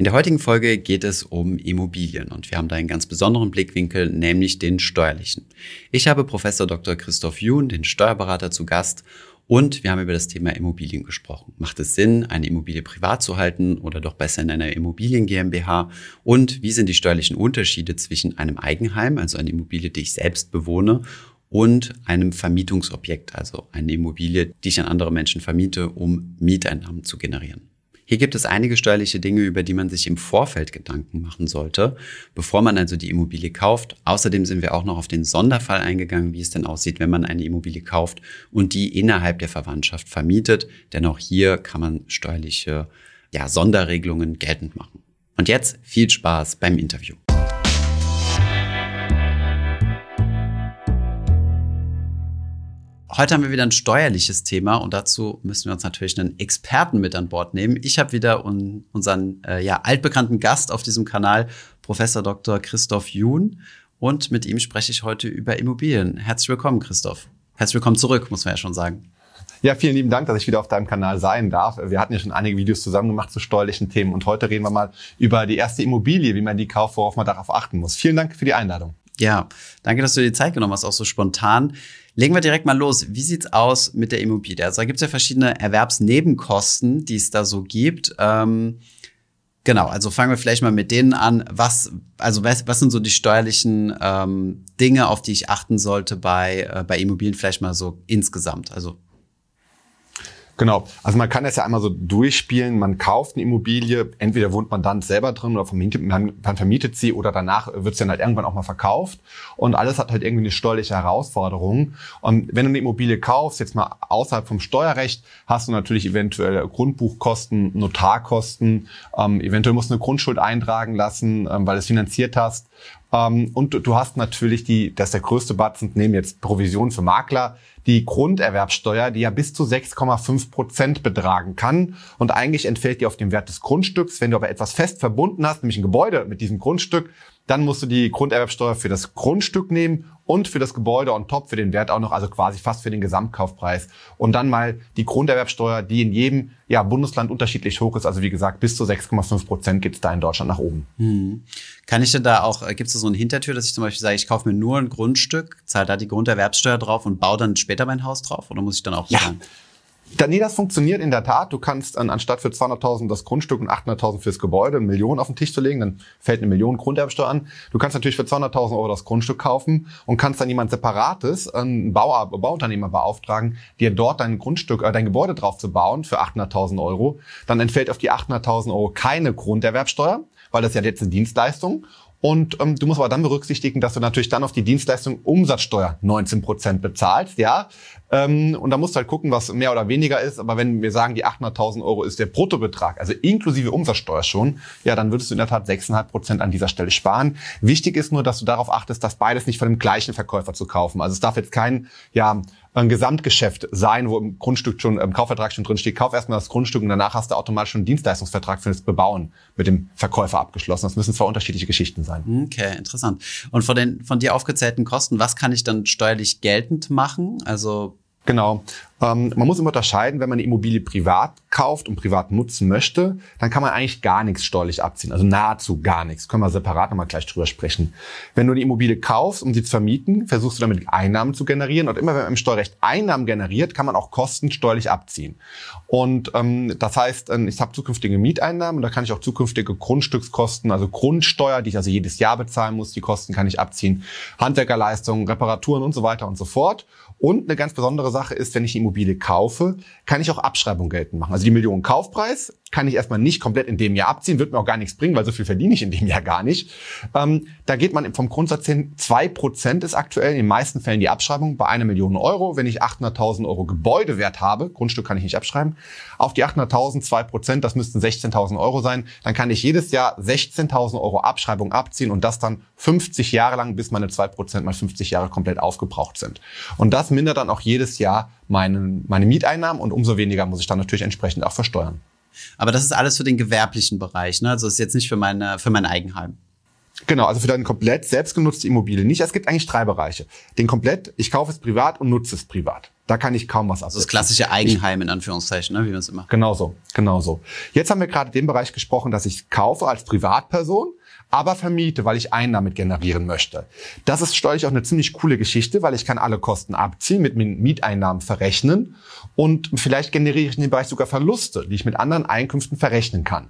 In 0.00 0.04
der 0.04 0.14
heutigen 0.14 0.38
Folge 0.38 0.78
geht 0.78 1.04
es 1.04 1.24
um 1.24 1.58
Immobilien 1.58 2.28
und 2.28 2.50
wir 2.50 2.56
haben 2.56 2.68
da 2.68 2.76
einen 2.76 2.88
ganz 2.88 3.04
besonderen 3.04 3.50
Blickwinkel, 3.50 4.08
nämlich 4.08 4.58
den 4.58 4.78
steuerlichen. 4.78 5.44
Ich 5.90 6.08
habe 6.08 6.24
Professor 6.24 6.66
Dr. 6.66 6.96
Christoph 6.96 7.42
Jun, 7.42 7.68
den 7.68 7.84
Steuerberater, 7.84 8.50
zu 8.50 8.64
Gast 8.64 9.04
und 9.46 9.84
wir 9.84 9.90
haben 9.90 10.00
über 10.00 10.14
das 10.14 10.26
Thema 10.26 10.56
Immobilien 10.56 11.02
gesprochen. 11.02 11.52
Macht 11.58 11.80
es 11.80 11.96
Sinn, 11.96 12.24
eine 12.24 12.46
Immobilie 12.46 12.80
privat 12.80 13.22
zu 13.22 13.36
halten 13.36 13.76
oder 13.76 14.00
doch 14.00 14.14
besser 14.14 14.40
in 14.40 14.50
einer 14.50 14.74
Immobilien 14.74 15.26
GmbH? 15.26 15.90
Und 16.24 16.62
wie 16.62 16.72
sind 16.72 16.88
die 16.88 16.94
steuerlichen 16.94 17.36
Unterschiede 17.36 17.94
zwischen 17.96 18.38
einem 18.38 18.56
Eigenheim, 18.56 19.18
also 19.18 19.36
eine 19.36 19.50
Immobilie, 19.50 19.90
die 19.90 20.00
ich 20.00 20.14
selbst 20.14 20.50
bewohne, 20.50 21.02
und 21.50 21.92
einem 22.06 22.32
Vermietungsobjekt, 22.32 23.34
also 23.34 23.68
eine 23.72 23.92
Immobilie, 23.92 24.54
die 24.64 24.70
ich 24.70 24.80
an 24.80 24.86
andere 24.86 25.12
Menschen 25.12 25.42
vermiete, 25.42 25.90
um 25.90 26.36
Mieteinnahmen 26.40 27.04
zu 27.04 27.18
generieren? 27.18 27.69
Hier 28.10 28.18
gibt 28.18 28.34
es 28.34 28.44
einige 28.44 28.76
steuerliche 28.76 29.20
Dinge, 29.20 29.42
über 29.42 29.62
die 29.62 29.72
man 29.72 29.88
sich 29.88 30.08
im 30.08 30.16
Vorfeld 30.16 30.72
Gedanken 30.72 31.20
machen 31.20 31.46
sollte, 31.46 31.94
bevor 32.34 32.60
man 32.60 32.76
also 32.76 32.96
die 32.96 33.08
Immobilie 33.08 33.52
kauft. 33.52 33.94
Außerdem 34.04 34.46
sind 34.46 34.62
wir 34.62 34.74
auch 34.74 34.82
noch 34.82 34.98
auf 34.98 35.06
den 35.06 35.22
Sonderfall 35.22 35.80
eingegangen, 35.80 36.32
wie 36.32 36.40
es 36.40 36.50
denn 36.50 36.66
aussieht, 36.66 36.98
wenn 36.98 37.08
man 37.08 37.24
eine 37.24 37.44
Immobilie 37.44 37.82
kauft 37.82 38.20
und 38.50 38.74
die 38.74 38.98
innerhalb 38.98 39.38
der 39.38 39.48
Verwandtschaft 39.48 40.08
vermietet. 40.08 40.66
Denn 40.92 41.06
auch 41.06 41.20
hier 41.20 41.56
kann 41.56 41.80
man 41.80 42.00
steuerliche 42.08 42.88
ja, 43.32 43.48
Sonderregelungen 43.48 44.40
geltend 44.40 44.74
machen. 44.74 45.04
Und 45.36 45.46
jetzt 45.46 45.78
viel 45.84 46.10
Spaß 46.10 46.56
beim 46.56 46.78
Interview. 46.78 47.14
Heute 53.16 53.34
haben 53.34 53.42
wir 53.42 53.50
wieder 53.50 53.64
ein 53.64 53.72
steuerliches 53.72 54.44
Thema 54.44 54.76
und 54.76 54.94
dazu 54.94 55.40
müssen 55.42 55.64
wir 55.64 55.72
uns 55.72 55.82
natürlich 55.82 56.18
einen 56.20 56.38
Experten 56.38 57.00
mit 57.00 57.16
an 57.16 57.28
Bord 57.28 57.54
nehmen. 57.54 57.76
Ich 57.82 57.98
habe 57.98 58.12
wieder 58.12 58.44
un 58.44 58.84
unseren 58.92 59.42
äh, 59.44 59.60
ja, 59.64 59.80
altbekannten 59.82 60.38
Gast 60.38 60.70
auf 60.70 60.84
diesem 60.84 61.04
Kanal, 61.04 61.48
Professor 61.82 62.22
Dr. 62.22 62.60
Christoph 62.60 63.08
Jun. 63.08 63.62
Und 63.98 64.30
mit 64.30 64.46
ihm 64.46 64.60
spreche 64.60 64.92
ich 64.92 65.02
heute 65.02 65.26
über 65.26 65.58
Immobilien. 65.58 66.18
Herzlich 66.18 66.50
willkommen, 66.50 66.78
Christoph. 66.78 67.26
Herzlich 67.56 67.74
willkommen 67.74 67.96
zurück, 67.96 68.30
muss 68.30 68.44
man 68.44 68.52
ja 68.52 68.56
schon 68.56 68.74
sagen. 68.74 69.10
Ja, 69.62 69.74
vielen 69.74 69.94
lieben 69.94 70.08
Dank, 70.10 70.28
dass 70.28 70.40
ich 70.40 70.46
wieder 70.46 70.60
auf 70.60 70.68
deinem 70.68 70.86
Kanal 70.86 71.18
sein 71.18 71.50
darf. 71.50 71.78
Wir 71.82 71.98
hatten 71.98 72.12
ja 72.12 72.20
schon 72.20 72.32
einige 72.32 72.56
Videos 72.56 72.80
zusammen 72.80 73.08
gemacht 73.08 73.32
zu 73.32 73.40
steuerlichen 73.40 73.88
Themen 73.88 74.14
und 74.14 74.24
heute 74.24 74.48
reden 74.48 74.64
wir 74.64 74.70
mal 74.70 74.92
über 75.18 75.46
die 75.46 75.56
erste 75.56 75.82
Immobilie, 75.82 76.36
wie 76.36 76.42
man 76.42 76.56
die 76.56 76.68
kauft, 76.68 76.96
worauf 76.96 77.16
man 77.16 77.26
darauf 77.26 77.52
achten 77.52 77.78
muss. 77.78 77.96
Vielen 77.96 78.14
Dank 78.14 78.36
für 78.36 78.44
die 78.44 78.54
Einladung. 78.54 78.94
Ja, 79.18 79.48
danke, 79.82 80.00
dass 80.00 80.14
du 80.14 80.20
dir 80.20 80.28
die 80.28 80.32
Zeit 80.32 80.54
genommen 80.54 80.72
hast, 80.72 80.84
auch 80.84 80.92
so 80.92 81.04
spontan. 81.04 81.74
Legen 82.14 82.34
wir 82.34 82.40
direkt 82.40 82.66
mal 82.66 82.76
los. 82.76 83.06
Wie 83.10 83.22
sieht's 83.22 83.52
aus 83.52 83.94
mit 83.94 84.12
der 84.12 84.20
Immobilie? 84.20 84.64
Also 84.64 84.82
da 84.82 84.84
gibt 84.84 84.96
es 84.98 85.02
ja 85.02 85.08
verschiedene 85.08 85.58
Erwerbsnebenkosten, 85.60 87.04
die 87.04 87.16
es 87.16 87.30
da 87.30 87.44
so 87.44 87.62
gibt. 87.62 88.14
Ähm, 88.18 88.80
genau, 89.64 89.86
also 89.86 90.10
fangen 90.10 90.30
wir 90.30 90.36
vielleicht 90.36 90.62
mal 90.62 90.72
mit 90.72 90.90
denen 90.90 91.12
an. 91.12 91.44
Was, 91.50 91.92
also 92.18 92.42
was, 92.44 92.66
was 92.66 92.80
sind 92.80 92.90
so 92.90 93.00
die 93.00 93.10
steuerlichen 93.10 93.94
ähm, 94.00 94.64
Dinge, 94.80 95.08
auf 95.08 95.22
die 95.22 95.32
ich 95.32 95.48
achten 95.48 95.78
sollte 95.78 96.16
bei, 96.16 96.68
äh, 96.72 96.84
bei 96.84 96.98
Immobilien, 96.98 97.34
vielleicht 97.34 97.60
mal 97.60 97.74
so 97.74 98.02
insgesamt? 98.06 98.72
Also 98.72 98.98
Genau. 100.60 100.84
Also 101.02 101.16
man 101.16 101.30
kann 101.30 101.44
das 101.44 101.56
ja 101.56 101.64
einmal 101.64 101.80
so 101.80 101.88
durchspielen. 101.88 102.78
Man 102.78 102.98
kauft 102.98 103.36
eine 103.36 103.44
Immobilie, 103.44 104.10
entweder 104.18 104.52
wohnt 104.52 104.70
man 104.70 104.82
dann 104.82 105.00
selber 105.00 105.32
drin 105.32 105.56
oder 105.56 105.64
vermietet, 105.64 106.02
man, 106.02 106.34
man 106.44 106.58
vermietet 106.58 106.96
sie 106.96 107.14
oder 107.14 107.32
danach 107.32 107.70
wird 107.74 107.94
sie 107.94 108.00
dann 108.00 108.10
halt 108.10 108.20
irgendwann 108.20 108.44
auch 108.44 108.52
mal 108.52 108.62
verkauft. 108.62 109.20
Und 109.56 109.74
alles 109.74 109.98
hat 109.98 110.12
halt 110.12 110.22
irgendwie 110.22 110.42
eine 110.42 110.50
steuerliche 110.50 110.94
Herausforderung. 110.94 111.94
Und 112.20 112.50
wenn 112.52 112.66
du 112.66 112.68
eine 112.68 112.78
Immobilie 112.78 113.18
kaufst, 113.18 113.58
jetzt 113.58 113.74
mal 113.74 113.96
außerhalb 114.00 114.46
vom 114.46 114.60
Steuerrecht, 114.60 115.24
hast 115.46 115.66
du 115.66 115.72
natürlich 115.72 116.04
eventuell 116.04 116.68
Grundbuchkosten, 116.68 117.70
Notarkosten, 117.78 118.88
ähm, 119.16 119.40
eventuell 119.40 119.72
musst 119.72 119.88
du 119.88 119.94
eine 119.94 120.00
Grundschuld 120.00 120.38
eintragen 120.38 120.94
lassen, 120.94 121.48
ähm, 121.50 121.66
weil 121.66 121.76
du 121.76 121.78
es 121.78 121.86
finanziert 121.86 122.36
hast. 122.36 122.68
Ähm, 123.12 123.50
und 123.54 123.74
du 123.86 123.94
hast 123.94 124.18
natürlich 124.18 124.64
die, 124.64 124.94
das 124.94 125.08
ist 125.08 125.14
der 125.14 125.20
größte 125.20 125.54
Batzen, 125.54 125.92
nehmen 125.94 126.14
jetzt 126.14 126.40
Provision 126.40 126.90
für 126.90 127.02
Makler, 127.02 127.56
die 127.86 128.04
Grunderwerbsteuer, 128.04 129.10
die 129.10 129.20
ja 129.20 129.30
bis 129.30 129.52
zu 129.54 129.64
6,5 129.64 130.50
Prozent 130.50 131.02
betragen 131.02 131.56
kann. 131.56 131.96
Und 132.18 132.30
eigentlich 132.30 132.66
entfällt 132.66 133.00
die 133.00 133.06
auf 133.06 133.16
dem 133.16 133.32
Wert 133.32 133.48
des 133.48 133.60
Grundstücks. 133.60 134.20
Wenn 134.20 134.30
du 134.30 134.36
aber 134.36 134.50
etwas 134.50 134.72
fest 134.72 135.00
verbunden 135.00 135.46
hast, 135.46 135.62
nämlich 135.62 135.78
ein 135.78 135.82
Gebäude 135.82 136.24
mit 136.26 136.40
diesem 136.40 136.58
Grundstück, 136.58 137.10
dann 137.50 137.64
musst 137.64 137.82
du 137.82 137.86
die 137.86 138.10
Grunderwerbsteuer 138.10 138.76
für 138.76 138.88
das 138.88 139.14
Grundstück 139.14 139.72
nehmen 139.72 140.04
und 140.24 140.46
für 140.46 140.60
das 140.60 140.72
Gebäude 140.72 141.12
on 141.12 141.26
top 141.26 141.50
für 141.50 141.56
den 141.56 141.72
Wert 141.72 141.90
auch 141.90 141.98
noch, 141.98 142.12
also 142.12 142.28
quasi 142.28 142.60
fast 142.60 142.84
für 142.84 142.90
den 142.90 143.00
Gesamtkaufpreis. 143.00 143.88
Und 144.16 144.32
dann 144.32 144.48
mal 144.48 144.78
die 144.96 145.04
Grunderwerbsteuer, 145.04 145.82
die 145.82 146.02
in 146.02 146.12
jedem 146.12 146.52
ja, 146.68 146.84
Bundesland 146.84 147.32
unterschiedlich 147.32 147.80
hoch 147.80 147.96
ist. 147.96 148.06
Also 148.06 148.22
wie 148.22 148.30
gesagt, 148.30 148.60
bis 148.60 148.76
zu 148.76 148.84
6,5 148.84 149.46
Prozent 149.46 149.82
gibt 149.82 149.96
es 149.96 150.00
da 150.00 150.12
in 150.12 150.20
Deutschland 150.20 150.48
nach 150.48 150.58
oben. 150.58 150.86
Hm. 150.98 151.42
Kann 151.86 152.04
ich 152.04 152.12
denn 152.12 152.22
da 152.22 152.44
auch, 152.44 152.62
äh, 152.62 152.76
gibt 152.76 152.86
es 152.86 152.92
da 152.92 153.00
so 153.00 153.08
eine 153.08 153.16
Hintertür, 153.16 153.54
dass 153.54 153.66
ich 153.66 153.74
zum 153.74 153.82
Beispiel 153.82 154.00
sage, 154.00 154.14
ich 154.14 154.28
kaufe 154.28 154.48
mir 154.48 154.54
nur 154.54 154.78
ein 154.78 154.88
Grundstück, 154.88 155.56
zahle 155.64 155.86
da 155.86 155.96
die 155.96 156.06
Grunderwerbsteuer 156.06 156.78
drauf 156.78 157.04
und 157.06 157.18
baue 157.18 157.36
dann 157.36 157.56
später 157.56 157.84
mein 157.84 158.04
Haus 158.04 158.22
drauf? 158.22 158.52
Oder 158.52 158.62
muss 158.62 158.76
ich 158.76 158.84
dann 158.84 158.94
auch? 158.94 159.10
Ja. 159.10 159.34
Nee, 160.28 160.38
das 160.38 160.54
funktioniert 160.54 161.00
in 161.00 161.10
der 161.10 161.24
Tat. 161.24 161.52
Du 161.52 161.58
kannst 161.58 161.96
an, 161.96 162.10
anstatt 162.10 162.40
für 162.40 162.48
200.000 162.48 163.08
das 163.08 163.24
Grundstück 163.24 163.60
und 163.60 163.70
800.000 163.70 164.20
fürs 164.20 164.38
Gebäude 164.38 164.78
eine 164.78 164.86
Million 164.86 165.18
auf 165.18 165.28
den 165.28 165.36
Tisch 165.36 165.52
zu 165.52 165.60
legen, 165.60 165.80
dann 165.80 166.00
fällt 166.18 166.40
eine 166.40 166.48
Million 166.48 166.76
Grunderbsteuer 166.76 167.28
an. 167.28 167.46
Du 167.70 167.78
kannst 167.78 167.94
natürlich 167.94 168.16
für 168.16 168.22
200.000 168.22 168.72
Euro 168.72 168.88
das 168.88 169.04
Grundstück 169.04 169.38
kaufen 169.38 169.86
und 170.06 170.16
kannst 170.16 170.40
dann 170.40 170.48
jemand 170.48 170.70
Separates, 170.70 171.48
einen 171.48 171.92
Bau, 171.92 172.26
Bauunternehmer 172.26 172.88
beauftragen, 172.88 173.56
dir 173.78 173.90
dort 173.90 174.20
dein 174.20 174.38
Grundstück, 174.38 174.82
äh, 174.82 174.92
dein 174.92 175.04
Gebäude 175.04 175.34
drauf 175.34 175.58
zu 175.58 175.72
bauen 175.72 176.04
für 176.04 176.20
800.000 176.20 176.82
Euro. 176.82 177.18
Dann 177.46 177.60
entfällt 177.60 177.90
auf 177.90 177.98
die 177.98 178.10
800.000 178.10 178.68
Euro 178.68 178.90
keine 178.90 179.32
Grunderwerbsteuer, 179.32 180.24
weil 180.50 180.62
das 180.62 180.74
ja 180.74 180.82
jetzt 180.82 181.02
eine 181.02 181.10
Dienstleistung. 181.10 181.86
Und 182.20 182.58
ähm, 182.60 182.76
du 182.76 182.86
musst 182.86 183.00
aber 183.00 183.08
dann 183.08 183.22
berücksichtigen, 183.22 183.80
dass 183.80 183.94
du 183.94 184.00
natürlich 184.00 184.28
dann 184.28 184.44
auf 184.44 184.52
die 184.52 184.62
Dienstleistung 184.62 185.20
Umsatzsteuer 185.22 185.98
19 186.02 186.42
Prozent 186.42 186.82
bezahlst, 186.82 187.38
ja. 187.38 187.68
Ähm, 188.10 188.56
und 188.60 188.70
da 188.70 188.76
musst 188.76 188.94
du 188.94 188.98
halt 188.98 189.06
gucken, 189.06 189.30
was 189.30 189.52
mehr 189.52 189.72
oder 189.72 189.88
weniger 189.88 190.20
ist. 190.20 190.38
Aber 190.38 190.56
wenn 190.56 190.82
wir 190.82 190.90
sagen, 190.90 191.14
die 191.14 191.24
800.000 191.24 191.82
Euro 191.82 192.02
ist 192.02 192.18
der 192.18 192.26
Bruttobetrag, 192.26 192.98
also 193.00 193.12
inklusive 193.12 193.70
Umsatzsteuer 193.70 194.22
schon, 194.22 194.58
ja, 194.84 194.96
dann 194.96 195.10
würdest 195.10 195.30
du 195.30 195.34
in 195.34 195.38
der 195.38 195.46
Tat 195.46 195.68
6,5 195.68 196.04
Prozent 196.04 196.40
an 196.42 196.50
dieser 196.50 196.68
Stelle 196.68 196.90
sparen. 196.90 197.36
Wichtig 197.60 197.96
ist 197.96 198.12
nur, 198.12 198.22
dass 198.22 198.38
du 198.38 198.44
darauf 198.44 198.72
achtest, 198.72 199.04
dass 199.04 199.16
beides 199.16 199.46
nicht 199.46 199.58
von 199.58 199.68
dem 199.68 199.78
gleichen 199.78 200.14
Verkäufer 200.14 200.52
zu 200.52 200.66
kaufen. 200.66 201.00
Also 201.00 201.14
es 201.14 201.20
darf 201.20 201.36
jetzt 201.36 201.52
kein, 201.52 201.88
ja, 202.12 202.42
ein 202.72 202.88
Gesamtgeschäft 202.88 203.66
sein, 203.72 204.08
wo 204.08 204.18
im 204.18 204.38
Grundstück 204.38 204.80
schon, 204.80 204.98
im 204.98 205.12
Kaufvertrag 205.12 205.52
schon 205.52 205.64
drin 205.64 205.76
steht, 205.76 205.96
kauf 205.96 206.12
erstmal 206.14 206.38
das 206.38 206.48
Grundstück 206.48 206.82
und 206.82 206.88
danach 206.88 207.14
hast 207.14 207.32
du 207.32 207.34
automatisch 207.34 207.72
schon 207.72 207.80
einen 207.80 207.86
Dienstleistungsvertrag 207.86 208.62
für 208.62 208.68
das 208.68 208.82
Bebauen 208.82 209.32
mit 209.56 209.66
dem 209.66 209.90
Verkäufer 209.96 210.38
abgeschlossen. 210.38 210.86
Das 210.86 210.94
müssen 210.94 211.12
zwar 211.12 211.26
unterschiedliche 211.26 211.66
Geschichten 211.66 212.04
sein. 212.04 212.44
Okay, 212.46 212.76
interessant. 212.76 213.22
Und 213.50 213.62
von 213.62 213.74
den 213.74 214.04
von 214.04 214.20
dir 214.20 214.34
aufgezählten 214.34 214.84
Kosten, 214.84 215.18
was 215.18 215.34
kann 215.34 215.52
ich 215.52 215.64
dann 215.64 215.84
steuerlich 215.86 216.40
geltend 216.40 216.90
machen? 216.90 217.38
Also 217.44 217.98
Genau. 218.26 218.62
Ähm, 219.02 219.32
man 219.34 219.46
muss 219.46 219.58
immer 219.58 219.68
unterscheiden, 219.68 220.20
wenn 220.20 220.28
man 220.28 220.36
eine 220.36 220.44
Immobilie 220.44 220.80
privat 220.80 221.32
kauft 221.48 221.88
und 221.88 221.96
privat 221.96 222.30
nutzen 222.30 222.68
möchte, 222.68 223.18
dann 223.38 223.48
kann 223.48 223.62
man 223.62 223.72
eigentlich 223.72 224.02
gar 224.02 224.24
nichts 224.24 224.44
steuerlich 224.44 224.84
abziehen. 224.84 225.12
Also 225.12 225.24
nahezu 225.24 225.80
gar 225.80 226.04
nichts. 226.04 226.28
Können 226.28 226.42
wir 226.42 226.50
separat 226.50 226.90
nochmal 226.90 227.06
gleich 227.06 227.24
drüber 227.26 227.46
sprechen. 227.46 227.94
Wenn 228.34 228.46
du 228.46 228.54
die 228.54 228.62
Immobilie 228.62 229.00
kaufst, 229.00 229.42
um 229.42 229.54
sie 229.54 229.62
zu 229.62 229.70
vermieten, 229.70 230.28
versuchst 230.28 230.58
du 230.58 230.60
damit 230.60 230.86
Einnahmen 230.88 231.32
zu 231.32 231.46
generieren. 231.46 231.88
Und 231.88 231.96
immer 231.96 232.12
wenn 232.14 232.22
man 232.22 232.32
im 232.32 232.36
Steuerrecht 232.36 232.76
Einnahmen 232.82 233.24
generiert, 233.24 233.74
kann 233.74 233.86
man 233.86 233.96
auch 233.96 234.10
Kosten 234.10 234.52
steuerlich 234.52 234.90
abziehen. 234.90 235.36
Und 235.86 236.32
ähm, 236.34 236.78
das 236.78 236.96
heißt, 236.96 237.30
ähm, 237.30 237.48
ich 237.48 237.60
habe 237.60 237.72
zukünftige 237.72 238.18
Mieteinnahmen 238.18 238.76
und 238.76 238.82
da 238.82 238.90
kann 238.90 239.04
ich 239.04 239.12
auch 239.12 239.20
zukünftige 239.20 239.74
Grundstückskosten, 239.74 240.70
also 240.70 240.88
Grundsteuer, 240.88 241.62
die 241.62 241.70
ich 241.70 241.76
also 241.76 241.88
jedes 241.88 242.18
Jahr 242.18 242.36
bezahlen 242.36 242.76
muss, 242.76 242.92
die 242.92 243.00
Kosten 243.00 243.32
kann 243.32 243.46
ich 243.46 243.58
abziehen. 243.58 244.04
Handwerkerleistungen, 244.38 245.26
Reparaturen 245.26 245.82
und 245.82 245.94
so 245.94 246.02
weiter 246.02 246.28
und 246.28 246.36
so 246.36 246.44
fort. 246.44 246.86
Und 247.20 247.48
eine 247.48 247.56
ganz 247.56 247.74
besondere 247.74 248.10
Sache 248.10 248.34
ist, 248.34 248.54
wenn 248.54 248.64
ich 248.64 248.72
die 248.72 248.78
Immobilie 248.78 249.18
kaufe, 249.18 249.76
kann 250.06 250.22
ich 250.22 250.30
auch 250.30 250.38
Abschreibung 250.38 250.88
geltend 250.88 251.20
machen. 251.20 251.34
Also 251.34 251.44
die 251.44 251.50
Millionen 251.50 251.82
Kaufpreis 251.82 252.59
kann 252.70 252.86
ich 252.86 252.94
erstmal 252.94 253.18
nicht 253.18 253.40
komplett 253.40 253.66
in 253.66 253.76
dem 253.76 253.96
Jahr 253.96 254.08
abziehen, 254.08 254.38
wird 254.38 254.52
mir 254.52 254.58
auch 254.58 254.64
gar 254.64 254.76
nichts 254.76 254.94
bringen, 254.94 255.16
weil 255.16 255.24
so 255.24 255.32
viel 255.32 255.44
verdiene 255.44 255.74
ich 255.74 255.82
in 255.82 255.90
dem 255.90 256.06
Jahr 256.06 256.22
gar 256.22 256.42
nicht. 256.42 256.70
Ähm, 257.14 257.48
da 257.66 257.76
geht 257.76 257.92
man 257.92 258.14
vom 258.14 258.28
Grundsatz 258.28 258.66
hin, 258.66 258.92
zwei 258.96 259.28
Prozent 259.28 259.82
ist 259.82 259.94
aktuell 259.94 260.30
in 260.30 260.36
den 260.36 260.46
meisten 260.46 260.80
Fällen 260.80 261.00
die 261.00 261.08
Abschreibung 261.08 261.56
bei 261.56 261.66
einer 261.66 261.84
Million 261.84 262.16
Euro. 262.16 262.56
Wenn 262.56 262.66
ich 262.66 262.82
800.000 262.82 263.46
Euro 263.46 263.64
Gebäudewert 263.64 264.40
habe, 264.40 264.70
Grundstück 264.70 265.06
kann 265.06 265.16
ich 265.16 265.24
nicht 265.24 265.36
abschreiben, 265.36 265.76
auf 266.18 266.32
die 266.32 266.44
800.000 266.44 267.00
zwei 267.00 267.24
Prozent, 267.24 267.64
das 267.64 267.74
müssten 267.74 267.98
16.000 267.98 268.58
Euro 268.58 268.80
sein, 268.80 269.04
dann 269.24 269.34
kann 269.34 269.50
ich 269.50 269.62
jedes 269.62 269.90
Jahr 269.90 270.18
16.000 270.20 271.00
Euro 271.00 271.20
Abschreibung 271.20 271.72
abziehen 271.72 272.12
und 272.12 272.22
das 272.22 272.38
dann 272.38 272.62
50 272.76 273.32
Jahre 273.32 273.56
lang, 273.56 273.74
bis 273.74 273.90
meine 273.90 274.08
zwei 274.08 274.28
Prozent 274.28 274.64
mal 274.64 274.74
50 274.74 275.10
Jahre 275.10 275.28
komplett 275.28 275.58
aufgebraucht 275.58 276.18
sind. 276.18 276.40
Und 276.76 276.90
das 276.90 277.10
mindert 277.10 277.36
dann 277.36 277.50
auch 277.50 277.60
jedes 277.60 277.98
Jahr 277.98 278.30
meine, 278.46 279.02
meine 279.06 279.26
Mieteinnahmen 279.26 279.82
und 279.82 279.92
umso 279.92 280.16
weniger 280.16 280.46
muss 280.46 280.60
ich 280.60 280.66
dann 280.66 280.78
natürlich 280.78 281.02
entsprechend 281.02 281.44
auch 281.44 281.52
versteuern. 281.52 282.00
Aber 282.58 282.72
das 282.72 282.84
ist 282.84 282.92
alles 282.92 283.16
für 283.16 283.24
den 283.24 283.36
gewerblichen 283.36 283.98
Bereich, 283.98 284.42
ne? 284.42 284.50
Also 284.50 284.66
ist 284.66 284.78
jetzt 284.78 284.94
nicht 284.94 285.08
für 285.08 285.16
meine, 285.16 285.58
für 285.58 285.70
mein 285.70 285.86
Eigenheim. 285.86 286.36
Genau, 287.06 287.26
also 287.26 287.40
für 287.40 287.46
deine 287.46 287.64
komplett 287.64 288.04
selbstgenutzte 288.04 288.66
Immobilie 288.66 289.04
nicht. 289.04 289.20
Es 289.20 289.32
gibt 289.32 289.48
eigentlich 289.48 289.66
drei 289.66 289.84
Bereiche. 289.84 290.26
Den 290.58 290.66
komplett, 290.66 291.14
ich 291.16 291.30
kaufe 291.30 291.50
es 291.50 291.58
privat 291.58 292.00
und 292.00 292.10
nutze 292.10 292.34
es 292.34 292.44
privat. 292.44 292.90
Da 293.06 293.16
kann 293.16 293.34
ich 293.34 293.48
kaum 293.48 293.68
was 293.68 293.82
absetzen. 293.82 293.86
Also 293.86 293.98
das 293.98 294.08
klassische 294.08 294.50
Eigenheim 294.50 295.02
in 295.02 295.08
Anführungszeichen, 295.08 295.74
ne, 295.74 295.84
wie 295.84 295.90
man 295.90 295.98
es 295.98 296.08
immer. 296.08 296.26
Genau 296.28 296.54
so, 296.54 296.74
genau 296.94 297.20
so. 297.20 297.40
Jetzt 297.72 297.90
haben 297.90 298.00
wir 298.00 298.06
gerade 298.06 298.30
den 298.30 298.46
Bereich 298.46 298.72
gesprochen, 298.72 299.10
dass 299.10 299.26
ich 299.26 299.48
kaufe 299.50 299.88
als 299.88 300.04
Privatperson, 300.04 300.92
aber 301.30 301.54
vermiete, 301.54 302.04
weil 302.04 302.16
ich 302.16 302.32
Einnahmen 302.32 302.74
generieren 302.74 303.26
möchte. 303.26 303.66
Das 304.04 304.20
ist 304.20 304.36
steuerlich 304.36 304.66
auch 304.66 304.70
eine 304.70 304.82
ziemlich 304.82 305.12
coole 305.12 305.38
Geschichte, 305.38 305.82
weil 305.82 305.94
ich 305.94 306.04
kann 306.04 306.18
alle 306.18 306.38
Kosten 306.38 306.74
abziehen, 306.74 307.22
mit 307.22 307.36
Mieteinnahmen 307.36 308.20
verrechnen 308.20 308.96
und 309.36 309.70
vielleicht 309.76 310.12
generiere 310.12 310.50
ich 310.50 310.56
in 310.56 310.62
dem 310.62 310.70
Bereich 310.70 310.88
sogar 310.88 311.06
Verluste, 311.06 311.66
die 311.68 311.74
ich 311.74 311.84
mit 311.84 311.96
anderen 311.96 312.26
Einkünften 312.26 312.76
verrechnen 312.76 313.24
kann. 313.24 313.48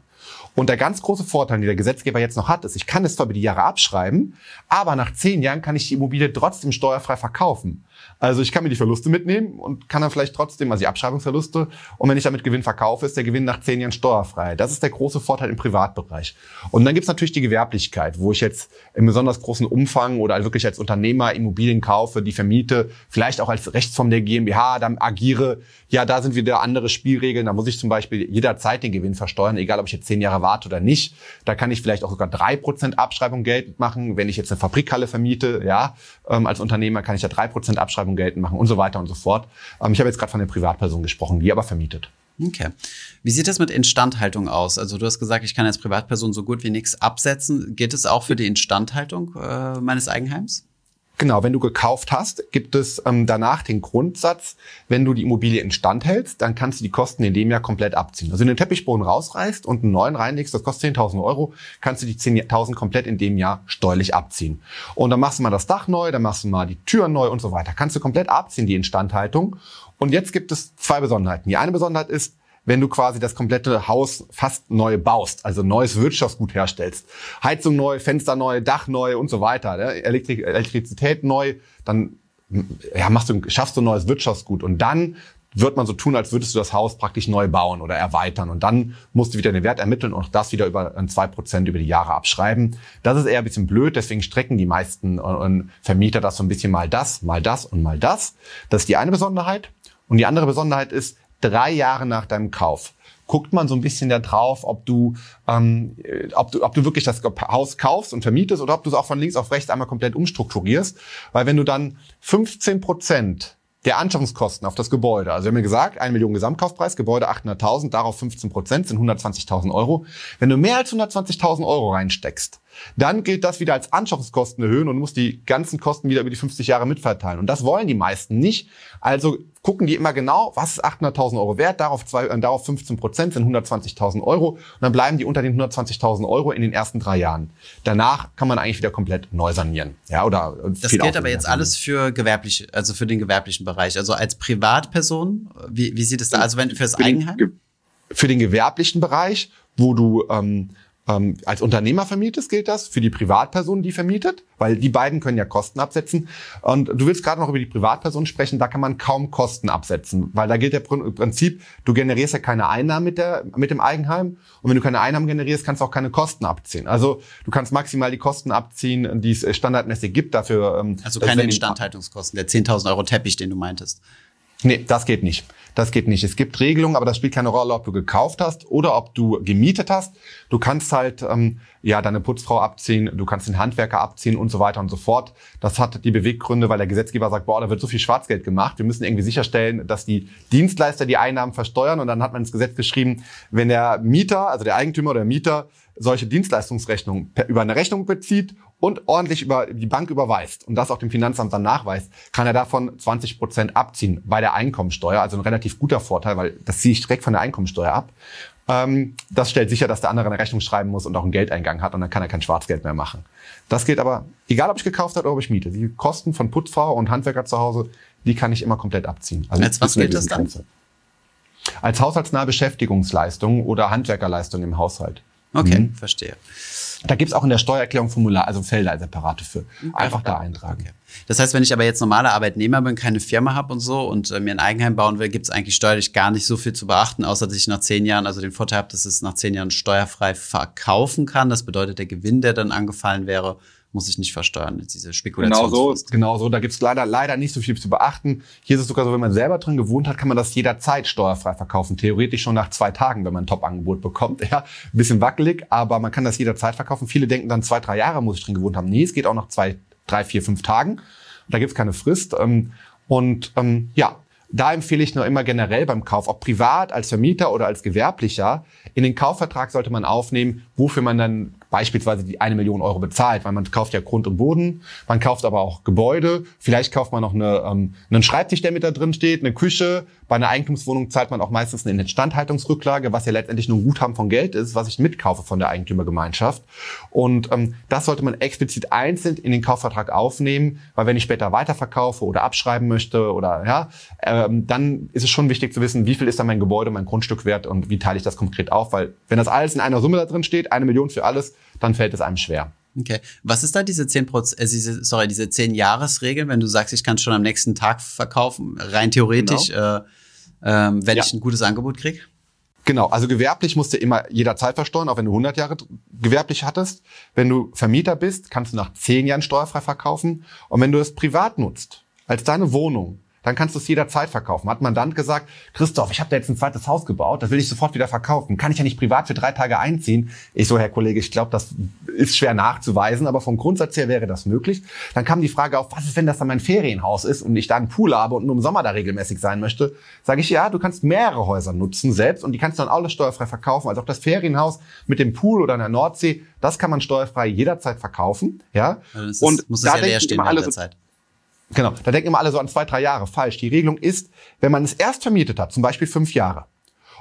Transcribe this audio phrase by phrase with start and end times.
[0.54, 3.16] Und der ganz große Vorteil, den der Gesetzgeber jetzt noch hat, ist, ich kann es
[3.16, 4.34] zwar über die Jahre abschreiben,
[4.68, 7.84] aber nach zehn Jahren kann ich die Immobilie trotzdem steuerfrei verkaufen.
[8.18, 11.68] Also ich kann mir die Verluste mitnehmen und kann dann vielleicht trotzdem, also die Abschreibungsverluste,
[11.98, 14.56] und wenn ich damit Gewinn verkaufe, ist der Gewinn nach zehn Jahren steuerfrei.
[14.56, 16.34] Das ist der große Vorteil im Privatbereich.
[16.70, 20.66] Und dann gibt's natürlich die Gewerblichkeit, wo ich jetzt im besonders großen Umfang oder wirklich
[20.66, 25.60] als Unternehmer Immobilien kaufe, die vermiete, vielleicht auch als Rechtsform der GmbH dann agiere.
[25.88, 27.46] Ja, da sind wieder andere Spielregeln.
[27.46, 30.39] Da muss ich zum Beispiel jederzeit den Gewinn versteuern, egal ob ich jetzt zehn Jahre
[30.42, 31.14] warte oder nicht.
[31.44, 34.16] Da kann ich vielleicht auch sogar drei Prozent Abschreibung geltend machen.
[34.16, 35.96] Wenn ich jetzt eine Fabrikhalle vermiete, ja,
[36.28, 39.06] ähm, als Unternehmer kann ich da drei Prozent Abschreibung geltend machen und so weiter und
[39.06, 39.48] so fort.
[39.82, 42.10] Ähm, ich habe jetzt gerade von der Privatperson gesprochen, die aber vermietet.
[42.42, 42.68] Okay.
[43.22, 44.78] Wie sieht das mit Instandhaltung aus?
[44.78, 47.76] Also du hast gesagt, ich kann als Privatperson so gut wie nichts absetzen.
[47.76, 50.64] Geht es auch für die Instandhaltung äh, meines Eigenheims?
[51.20, 54.56] Genau, wenn du gekauft hast, gibt es ähm, danach den Grundsatz,
[54.88, 57.94] wenn du die Immobilie instand hältst, dann kannst du die Kosten in dem Jahr komplett
[57.94, 58.32] abziehen.
[58.32, 61.52] Also wenn du den Teppichboden rausreißt und einen neuen reinlegst, das kostet 10.000 Euro,
[61.82, 64.62] kannst du die 10.000 komplett in dem Jahr steuerlich abziehen.
[64.94, 67.28] Und dann machst du mal das Dach neu, dann machst du mal die Türen neu
[67.28, 67.74] und so weiter.
[67.76, 69.56] Kannst du komplett abziehen, die Instandhaltung.
[69.98, 71.50] Und jetzt gibt es zwei Besonderheiten.
[71.50, 76.00] Die eine Besonderheit ist, wenn du quasi das komplette Haus fast neu baust, also neues
[76.00, 77.06] Wirtschaftsgut herstellst.
[77.42, 80.04] Heizung neu, Fenster neu, Dach neu und so weiter, ne?
[80.04, 81.54] Elektri Elektrizität neu,
[81.84, 82.16] dann
[82.94, 85.16] ja, machst du, schaffst du ein neues Wirtschaftsgut und dann
[85.54, 88.50] wird man so tun, als würdest du das Haus praktisch neu bauen oder erweitern.
[88.50, 91.78] Und dann musst du wieder den Wert ermitteln und das wieder über zwei Prozent über
[91.78, 92.76] die Jahre abschreiben.
[93.02, 95.20] Das ist eher ein bisschen blöd, deswegen strecken die meisten
[95.82, 98.34] Vermieter das so ein bisschen mal das, mal das und mal das.
[98.68, 99.72] Das ist die eine Besonderheit.
[100.06, 102.94] Und die andere Besonderheit ist, drei Jahre nach deinem Kauf
[103.30, 105.14] guckt man so ein bisschen da drauf, ob du,
[105.46, 105.94] ähm,
[106.34, 109.06] ob du, ob du wirklich das Haus kaufst und vermietest oder ob du es auch
[109.06, 110.98] von links auf rechts einmal komplett umstrukturierst.
[111.30, 115.32] Weil wenn du dann 15 Prozent der Anschaffungskosten auf das Gebäude.
[115.32, 119.72] Also wir haben ja gesagt, 1 Million Gesamtkaufpreis, Gebäude 800.000, darauf 15 Prozent sind 120.000
[119.72, 120.04] Euro.
[120.38, 122.60] Wenn du mehr als 120.000 Euro reinsteckst,
[122.96, 126.36] dann gilt das wieder als Anschaffungskosten erhöhen und musst die ganzen Kosten wieder über die
[126.36, 127.38] 50 Jahre mitverteilen.
[127.38, 128.68] Und das wollen die meisten nicht.
[129.00, 132.96] Also gucken die immer genau, was ist 800.000 Euro wert, darauf, zwei, äh, darauf 15
[132.96, 136.98] Prozent sind 120.000 Euro und dann bleiben die unter den 120.000 Euro in den ersten
[136.98, 137.50] drei Jahren.
[137.84, 139.96] Danach kann man eigentlich wieder komplett neu sanieren.
[140.08, 143.98] Ja, oder das gilt aber jetzt alles für gewerblich, also für den gewerblichen Bereich.
[143.98, 146.38] Also als Privatperson, wie, wie sieht es da?
[146.38, 147.60] Also wenn fürs Eigenheim?
[148.12, 150.70] Für den gewerblichen Bereich, wo du ähm,
[151.08, 155.38] ähm, als Unternehmer vermietest, gilt das für die Privatperson, die vermietet, weil die beiden können
[155.38, 156.28] ja Kosten absetzen.
[156.62, 160.30] Und du willst gerade noch über die Privatperson sprechen, da kann man kaum Kosten absetzen,
[160.34, 164.36] weil da gilt der Prinzip, du generierst ja keine Einnahmen mit, der, mit dem Eigenheim
[164.62, 166.86] und wenn du keine Einnahmen generierst, kannst du auch keine Kosten abziehen.
[166.86, 170.78] Also du kannst maximal die Kosten abziehen, die es standardmäßig gibt dafür.
[170.80, 174.00] Ähm, also keine Instandhaltungskosten, der 10.000 Euro Teppich, den du meintest.
[174.62, 175.46] Nee, das geht nicht.
[175.74, 176.24] Das geht nicht.
[176.24, 179.42] Es gibt Regelungen, aber das spielt keine Rolle, ob du gekauft hast oder ob du
[179.42, 180.16] gemietet hast.
[180.48, 184.58] Du kannst halt ähm, ja deine Putzfrau abziehen, du kannst den Handwerker abziehen und so
[184.58, 185.32] weiter und so fort.
[185.60, 188.78] Das hat die Beweggründe, weil der Gesetzgeber sagt, boah, da wird so viel Schwarzgeld gemacht.
[188.78, 192.00] Wir müssen irgendwie sicherstellen, dass die Dienstleister die Einnahmen versteuern.
[192.00, 195.26] Und dann hat man ins Gesetz geschrieben, wenn der Mieter, also der Eigentümer oder der
[195.26, 195.68] Mieter,
[196.00, 200.96] solche Dienstleistungsrechnungen über eine Rechnung bezieht und ordentlich über die Bank überweist und das auch
[200.96, 205.20] dem Finanzamt dann nachweist, kann er davon 20 Prozent abziehen bei der Einkommensteuer.
[205.20, 208.08] Also ein relativ guter Vorteil, weil das ziehe ich direkt von der Einkommensteuer ab.
[208.66, 211.82] Ähm, das stellt sicher, dass der andere eine Rechnung schreiben muss und auch einen Geldeingang
[211.82, 213.26] hat und dann kann er kein Schwarzgeld mehr machen.
[213.68, 215.70] Das gilt aber, egal ob ich gekauft habe oder ob ich miete.
[215.70, 217.90] Die Kosten von Putzfrau und Handwerker zu Hause,
[218.24, 219.46] die kann ich immer komplett abziehen.
[219.50, 220.38] Also Als was gilt das dann?
[220.38, 220.64] Grenze.
[221.82, 225.22] Als haushaltsnahe Beschäftigungsleistung oder Handwerkerleistung im Haushalt.
[225.52, 225.94] Okay, mhm.
[225.94, 226.36] verstehe.
[227.06, 229.64] Da gibt's auch in der Steuererklärung Formular, also Felder separate für.
[229.94, 230.82] Einfach da eintragen.
[230.82, 230.92] Okay.
[231.26, 234.30] Das heißt, wenn ich aber jetzt normaler Arbeitnehmer bin, keine Firma habe und so und
[234.30, 237.24] äh, mir ein Eigenheim bauen will, gibt's eigentlich steuerlich gar nicht so viel zu beachten,
[237.24, 239.70] außer dass ich nach zehn Jahren, also den Vorteil habe, dass es nach zehn Jahren
[239.70, 241.48] steuerfrei verkaufen kann.
[241.48, 243.56] Das bedeutet, der Gewinn, der dann angefallen wäre,
[243.92, 244.80] muss ich nicht versteuern.
[244.92, 245.70] Diese Spekulation.
[245.70, 246.48] Genau so, genau so.
[246.48, 248.42] Da gibt's leider, leider nicht so viel zu beachten.
[248.62, 251.06] Hier ist es sogar so, wenn man selber drin gewohnt hat, kann man das jederzeit
[251.06, 251.96] steuerfrei verkaufen.
[251.96, 254.40] Theoretisch schon nach zwei Tagen, wenn man ein Top-Angebot bekommt.
[254.50, 257.06] Ja, ein bisschen wackelig, aber man kann das jederzeit verkaufen.
[257.06, 258.88] Viele denken dann zwei, drei Jahre muss ich drin gewohnt haben.
[258.88, 259.76] Nee, es geht auch nach zwei,
[260.08, 261.00] drei, vier, fünf Tagen.
[261.48, 262.34] Da gibt's keine Frist.
[262.38, 262.72] Ähm,
[263.06, 264.16] und ähm, ja,
[264.52, 268.64] da empfehle ich nur immer generell beim Kauf, ob privat, als Vermieter oder als Gewerblicher,
[268.94, 273.44] in den Kaufvertrag sollte man aufnehmen, wofür man dann beispielsweise die eine Million Euro bezahlt,
[273.44, 277.22] weil man kauft ja Grund und Boden, man kauft aber auch Gebäude, vielleicht kauft man
[277.22, 280.06] noch eine, ähm, einen Schreibtisch, der mit da drin steht, eine Küche.
[280.30, 284.14] Bei einer Eigentumswohnung zahlt man auch meistens eine Instandhaltungsrücklage, was ja letztendlich nur ein Guthaben
[284.14, 286.62] von Geld ist, was ich mitkaufe von der Eigentümergemeinschaft.
[287.10, 291.50] Und ähm, das sollte man explizit einzeln in den Kaufvertrag aufnehmen, weil wenn ich später
[291.50, 293.88] weiterverkaufe oder abschreiben möchte oder ja,
[294.22, 297.06] ähm, dann ist es schon wichtig zu wissen, wie viel ist dann mein Gebäude, mein
[297.06, 300.00] Grundstück wert und wie teile ich das konkret auf, weil wenn das alles in einer
[300.00, 302.70] Summe da drin steht, eine Million für alles, dann fällt es einem schwer.
[302.98, 303.20] Okay.
[303.42, 307.04] Was ist da diese 10 äh, diese, sorry, diese 10 Jahresregel, wenn du sagst, ich
[307.04, 309.98] kann schon am nächsten Tag verkaufen, rein theoretisch, genau.
[309.98, 310.02] äh,
[310.62, 311.24] ähm, wenn ja.
[311.24, 312.20] ich ein gutes Angebot kriege?
[312.84, 315.76] Genau, also gewerblich musst du immer jederzeit versteuern, auch wenn du 100 Jahre
[316.12, 317.02] gewerblich hattest.
[317.34, 320.44] Wenn du Vermieter bist, kannst du nach 10 Jahren steuerfrei verkaufen.
[320.68, 324.68] Und wenn du es privat nutzt, als deine Wohnung, dann kannst du es jederzeit verkaufen.
[324.68, 327.68] Hat Mandant gesagt, Christoph, ich habe da jetzt ein zweites Haus gebaut, das will ich
[327.68, 328.56] sofort wieder verkaufen.
[328.56, 330.30] Kann ich ja nicht privat für drei Tage einziehen.
[330.54, 331.68] Ich so, Herr Kollege, ich glaube, das
[332.16, 334.82] ist schwer nachzuweisen, aber vom Grundsatz her wäre das möglich.
[335.14, 337.66] Dann kam die Frage auf, was ist, wenn das dann mein Ferienhaus ist und ich
[337.66, 339.94] da einen Pool habe und nur im Sommer da regelmäßig sein möchte?
[340.22, 343.12] Sage ich, ja, du kannst mehrere Häuser nutzen selbst und die kannst du dann alles
[343.12, 343.88] steuerfrei verkaufen.
[343.88, 347.46] Also auch das Ferienhaus mit dem Pool oder in der Nordsee, das kann man steuerfrei
[347.46, 348.62] jederzeit verkaufen.
[348.72, 350.96] Ja, also und muss da ja leer stehen alle so, Zeit.
[351.74, 353.26] Genau, da denken immer alle so an zwei, drei Jahre.
[353.26, 353.58] Falsch.
[353.58, 356.66] Die Regelung ist, wenn man es erst vermietet hat, zum Beispiel fünf Jahre,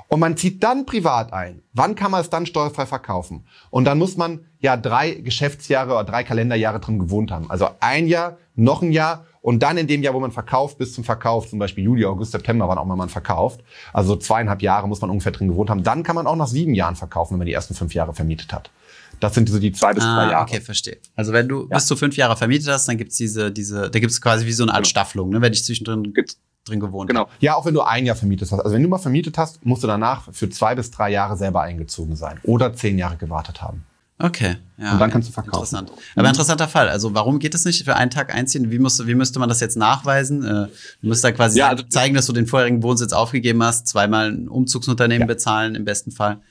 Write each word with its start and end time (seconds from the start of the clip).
und 0.09 0.19
man 0.19 0.35
zieht 0.37 0.63
dann 0.63 0.87
privat 0.87 1.33
ein, 1.33 1.61
wann 1.73 1.93
kann 1.93 2.09
man 2.09 2.21
es 2.21 2.31
dann 2.31 2.47
steuerfrei 2.47 2.87
verkaufen? 2.87 3.45
Und 3.69 3.85
dann 3.85 3.99
muss 3.99 4.17
man 4.17 4.45
ja 4.59 4.75
drei 4.75 5.11
Geschäftsjahre 5.11 5.93
oder 5.93 6.03
drei 6.03 6.23
Kalenderjahre 6.23 6.79
drin 6.79 6.97
gewohnt 6.97 7.31
haben. 7.31 7.49
Also 7.51 7.69
ein 7.79 8.07
Jahr, 8.07 8.37
noch 8.55 8.81
ein 8.81 8.91
Jahr 8.91 9.25
und 9.41 9.61
dann 9.61 9.77
in 9.77 9.85
dem 9.85 10.01
Jahr, 10.01 10.15
wo 10.15 10.19
man 10.19 10.31
verkauft, 10.31 10.79
bis 10.79 10.93
zum 10.93 11.03
Verkauf, 11.03 11.47
zum 11.47 11.59
Beispiel 11.59 11.83
Juli, 11.83 12.05
August, 12.05 12.31
September, 12.31 12.67
wann 12.67 12.79
auch 12.79 12.85
immer 12.85 12.95
man 12.95 13.09
verkauft. 13.09 13.63
Also 13.93 14.15
zweieinhalb 14.15 14.63
Jahre 14.63 14.87
muss 14.87 14.99
man 14.99 15.11
ungefähr 15.11 15.31
drin 15.31 15.47
gewohnt 15.47 15.69
haben. 15.69 15.83
Dann 15.83 16.01
kann 16.01 16.15
man 16.15 16.25
auch 16.25 16.35
nach 16.35 16.47
sieben 16.47 16.73
Jahren 16.73 16.95
verkaufen, 16.95 17.33
wenn 17.33 17.39
man 17.39 17.47
die 17.47 17.53
ersten 17.53 17.75
fünf 17.75 17.93
Jahre 17.93 18.15
vermietet 18.15 18.51
hat. 18.51 18.71
Das 19.19 19.33
sind 19.35 19.49
so 19.49 19.59
die 19.59 19.71
zwei 19.71 19.93
bis 19.93 20.03
ah, 20.03 20.15
drei 20.15 20.31
Jahre. 20.31 20.43
Okay, 20.43 20.61
verstehe. 20.61 20.97
Also 21.15 21.33
wenn 21.33 21.47
du 21.47 21.61
ja. 21.63 21.75
bis 21.75 21.85
zu 21.85 21.95
fünf 21.95 22.15
Jahre 22.17 22.37
vermietet 22.37 22.67
hast, 22.69 22.87
dann 22.87 22.97
gibt's 22.97 23.17
diese, 23.17 23.51
diese, 23.51 23.89
da 23.89 23.99
gibt's 23.99 24.21
quasi 24.21 24.45
wie 24.45 24.51
so 24.51 24.63
eine 24.63 24.71
Art 24.71 24.83
genau. 24.83 24.89
Staffelung, 24.89 25.29
ne? 25.29 25.41
wenn 25.41 25.53
ich 25.53 25.63
zwischendrin 25.63 26.13
gibt's. 26.13 26.37
drin 26.65 26.79
gewohnt 26.79 27.09
Genau. 27.09 27.27
Ja, 27.39 27.55
auch 27.55 27.65
wenn 27.65 27.73
du 27.73 27.81
ein 27.81 28.05
Jahr 28.05 28.15
vermietet 28.15 28.51
hast. 28.51 28.59
Also 28.59 28.75
wenn 28.75 28.83
du 28.83 28.89
mal 28.89 28.97
vermietet 28.97 29.37
hast, 29.37 29.65
musst 29.65 29.83
du 29.83 29.87
danach 29.87 30.31
für 30.31 30.49
zwei 30.49 30.75
bis 30.75 30.91
drei 30.91 31.11
Jahre 31.11 31.37
selber 31.37 31.61
eingezogen 31.61 32.15
sein 32.15 32.39
oder 32.43 32.73
zehn 32.73 32.97
Jahre 32.97 33.17
gewartet 33.17 33.61
haben. 33.61 33.85
Okay, 34.21 34.57
ja. 34.77 34.91
Und 34.93 34.99
dann 34.99 35.09
kannst 35.11 35.29
du 35.29 35.33
verkaufen. 35.33 35.77
Interessant. 35.77 35.91
Aber 36.17 36.27
interessanter 36.27 36.67
Fall. 36.67 36.89
Also 36.89 37.13
warum 37.13 37.39
geht 37.39 37.55
es 37.55 37.63
nicht 37.63 37.85
für 37.85 37.95
einen 37.95 38.11
Tag 38.11 38.35
einziehen? 38.35 38.69
Wie, 38.69 38.77
musst, 38.77 39.07
wie 39.07 39.15
müsste 39.15 39.39
man 39.39 39.47
das 39.47 39.61
jetzt 39.61 39.77
nachweisen? 39.77 40.43
Äh, 40.43 40.67
du 41.01 41.07
musst 41.07 41.23
da 41.23 41.31
quasi 41.31 41.59
ja, 41.59 41.69
also, 41.69 41.83
zeigen, 41.83 42.15
dass 42.15 42.25
du 42.25 42.33
den 42.33 42.45
vorherigen 42.45 42.83
Wohnsitz 42.83 43.13
aufgegeben 43.13 43.63
hast, 43.63 43.87
zweimal 43.87 44.31
ein 44.31 44.49
Umzugsunternehmen 44.49 45.21
ja. 45.21 45.33
bezahlen 45.33 45.75
im 45.75 45.85
besten 45.85 46.11
Fall. 46.11 46.41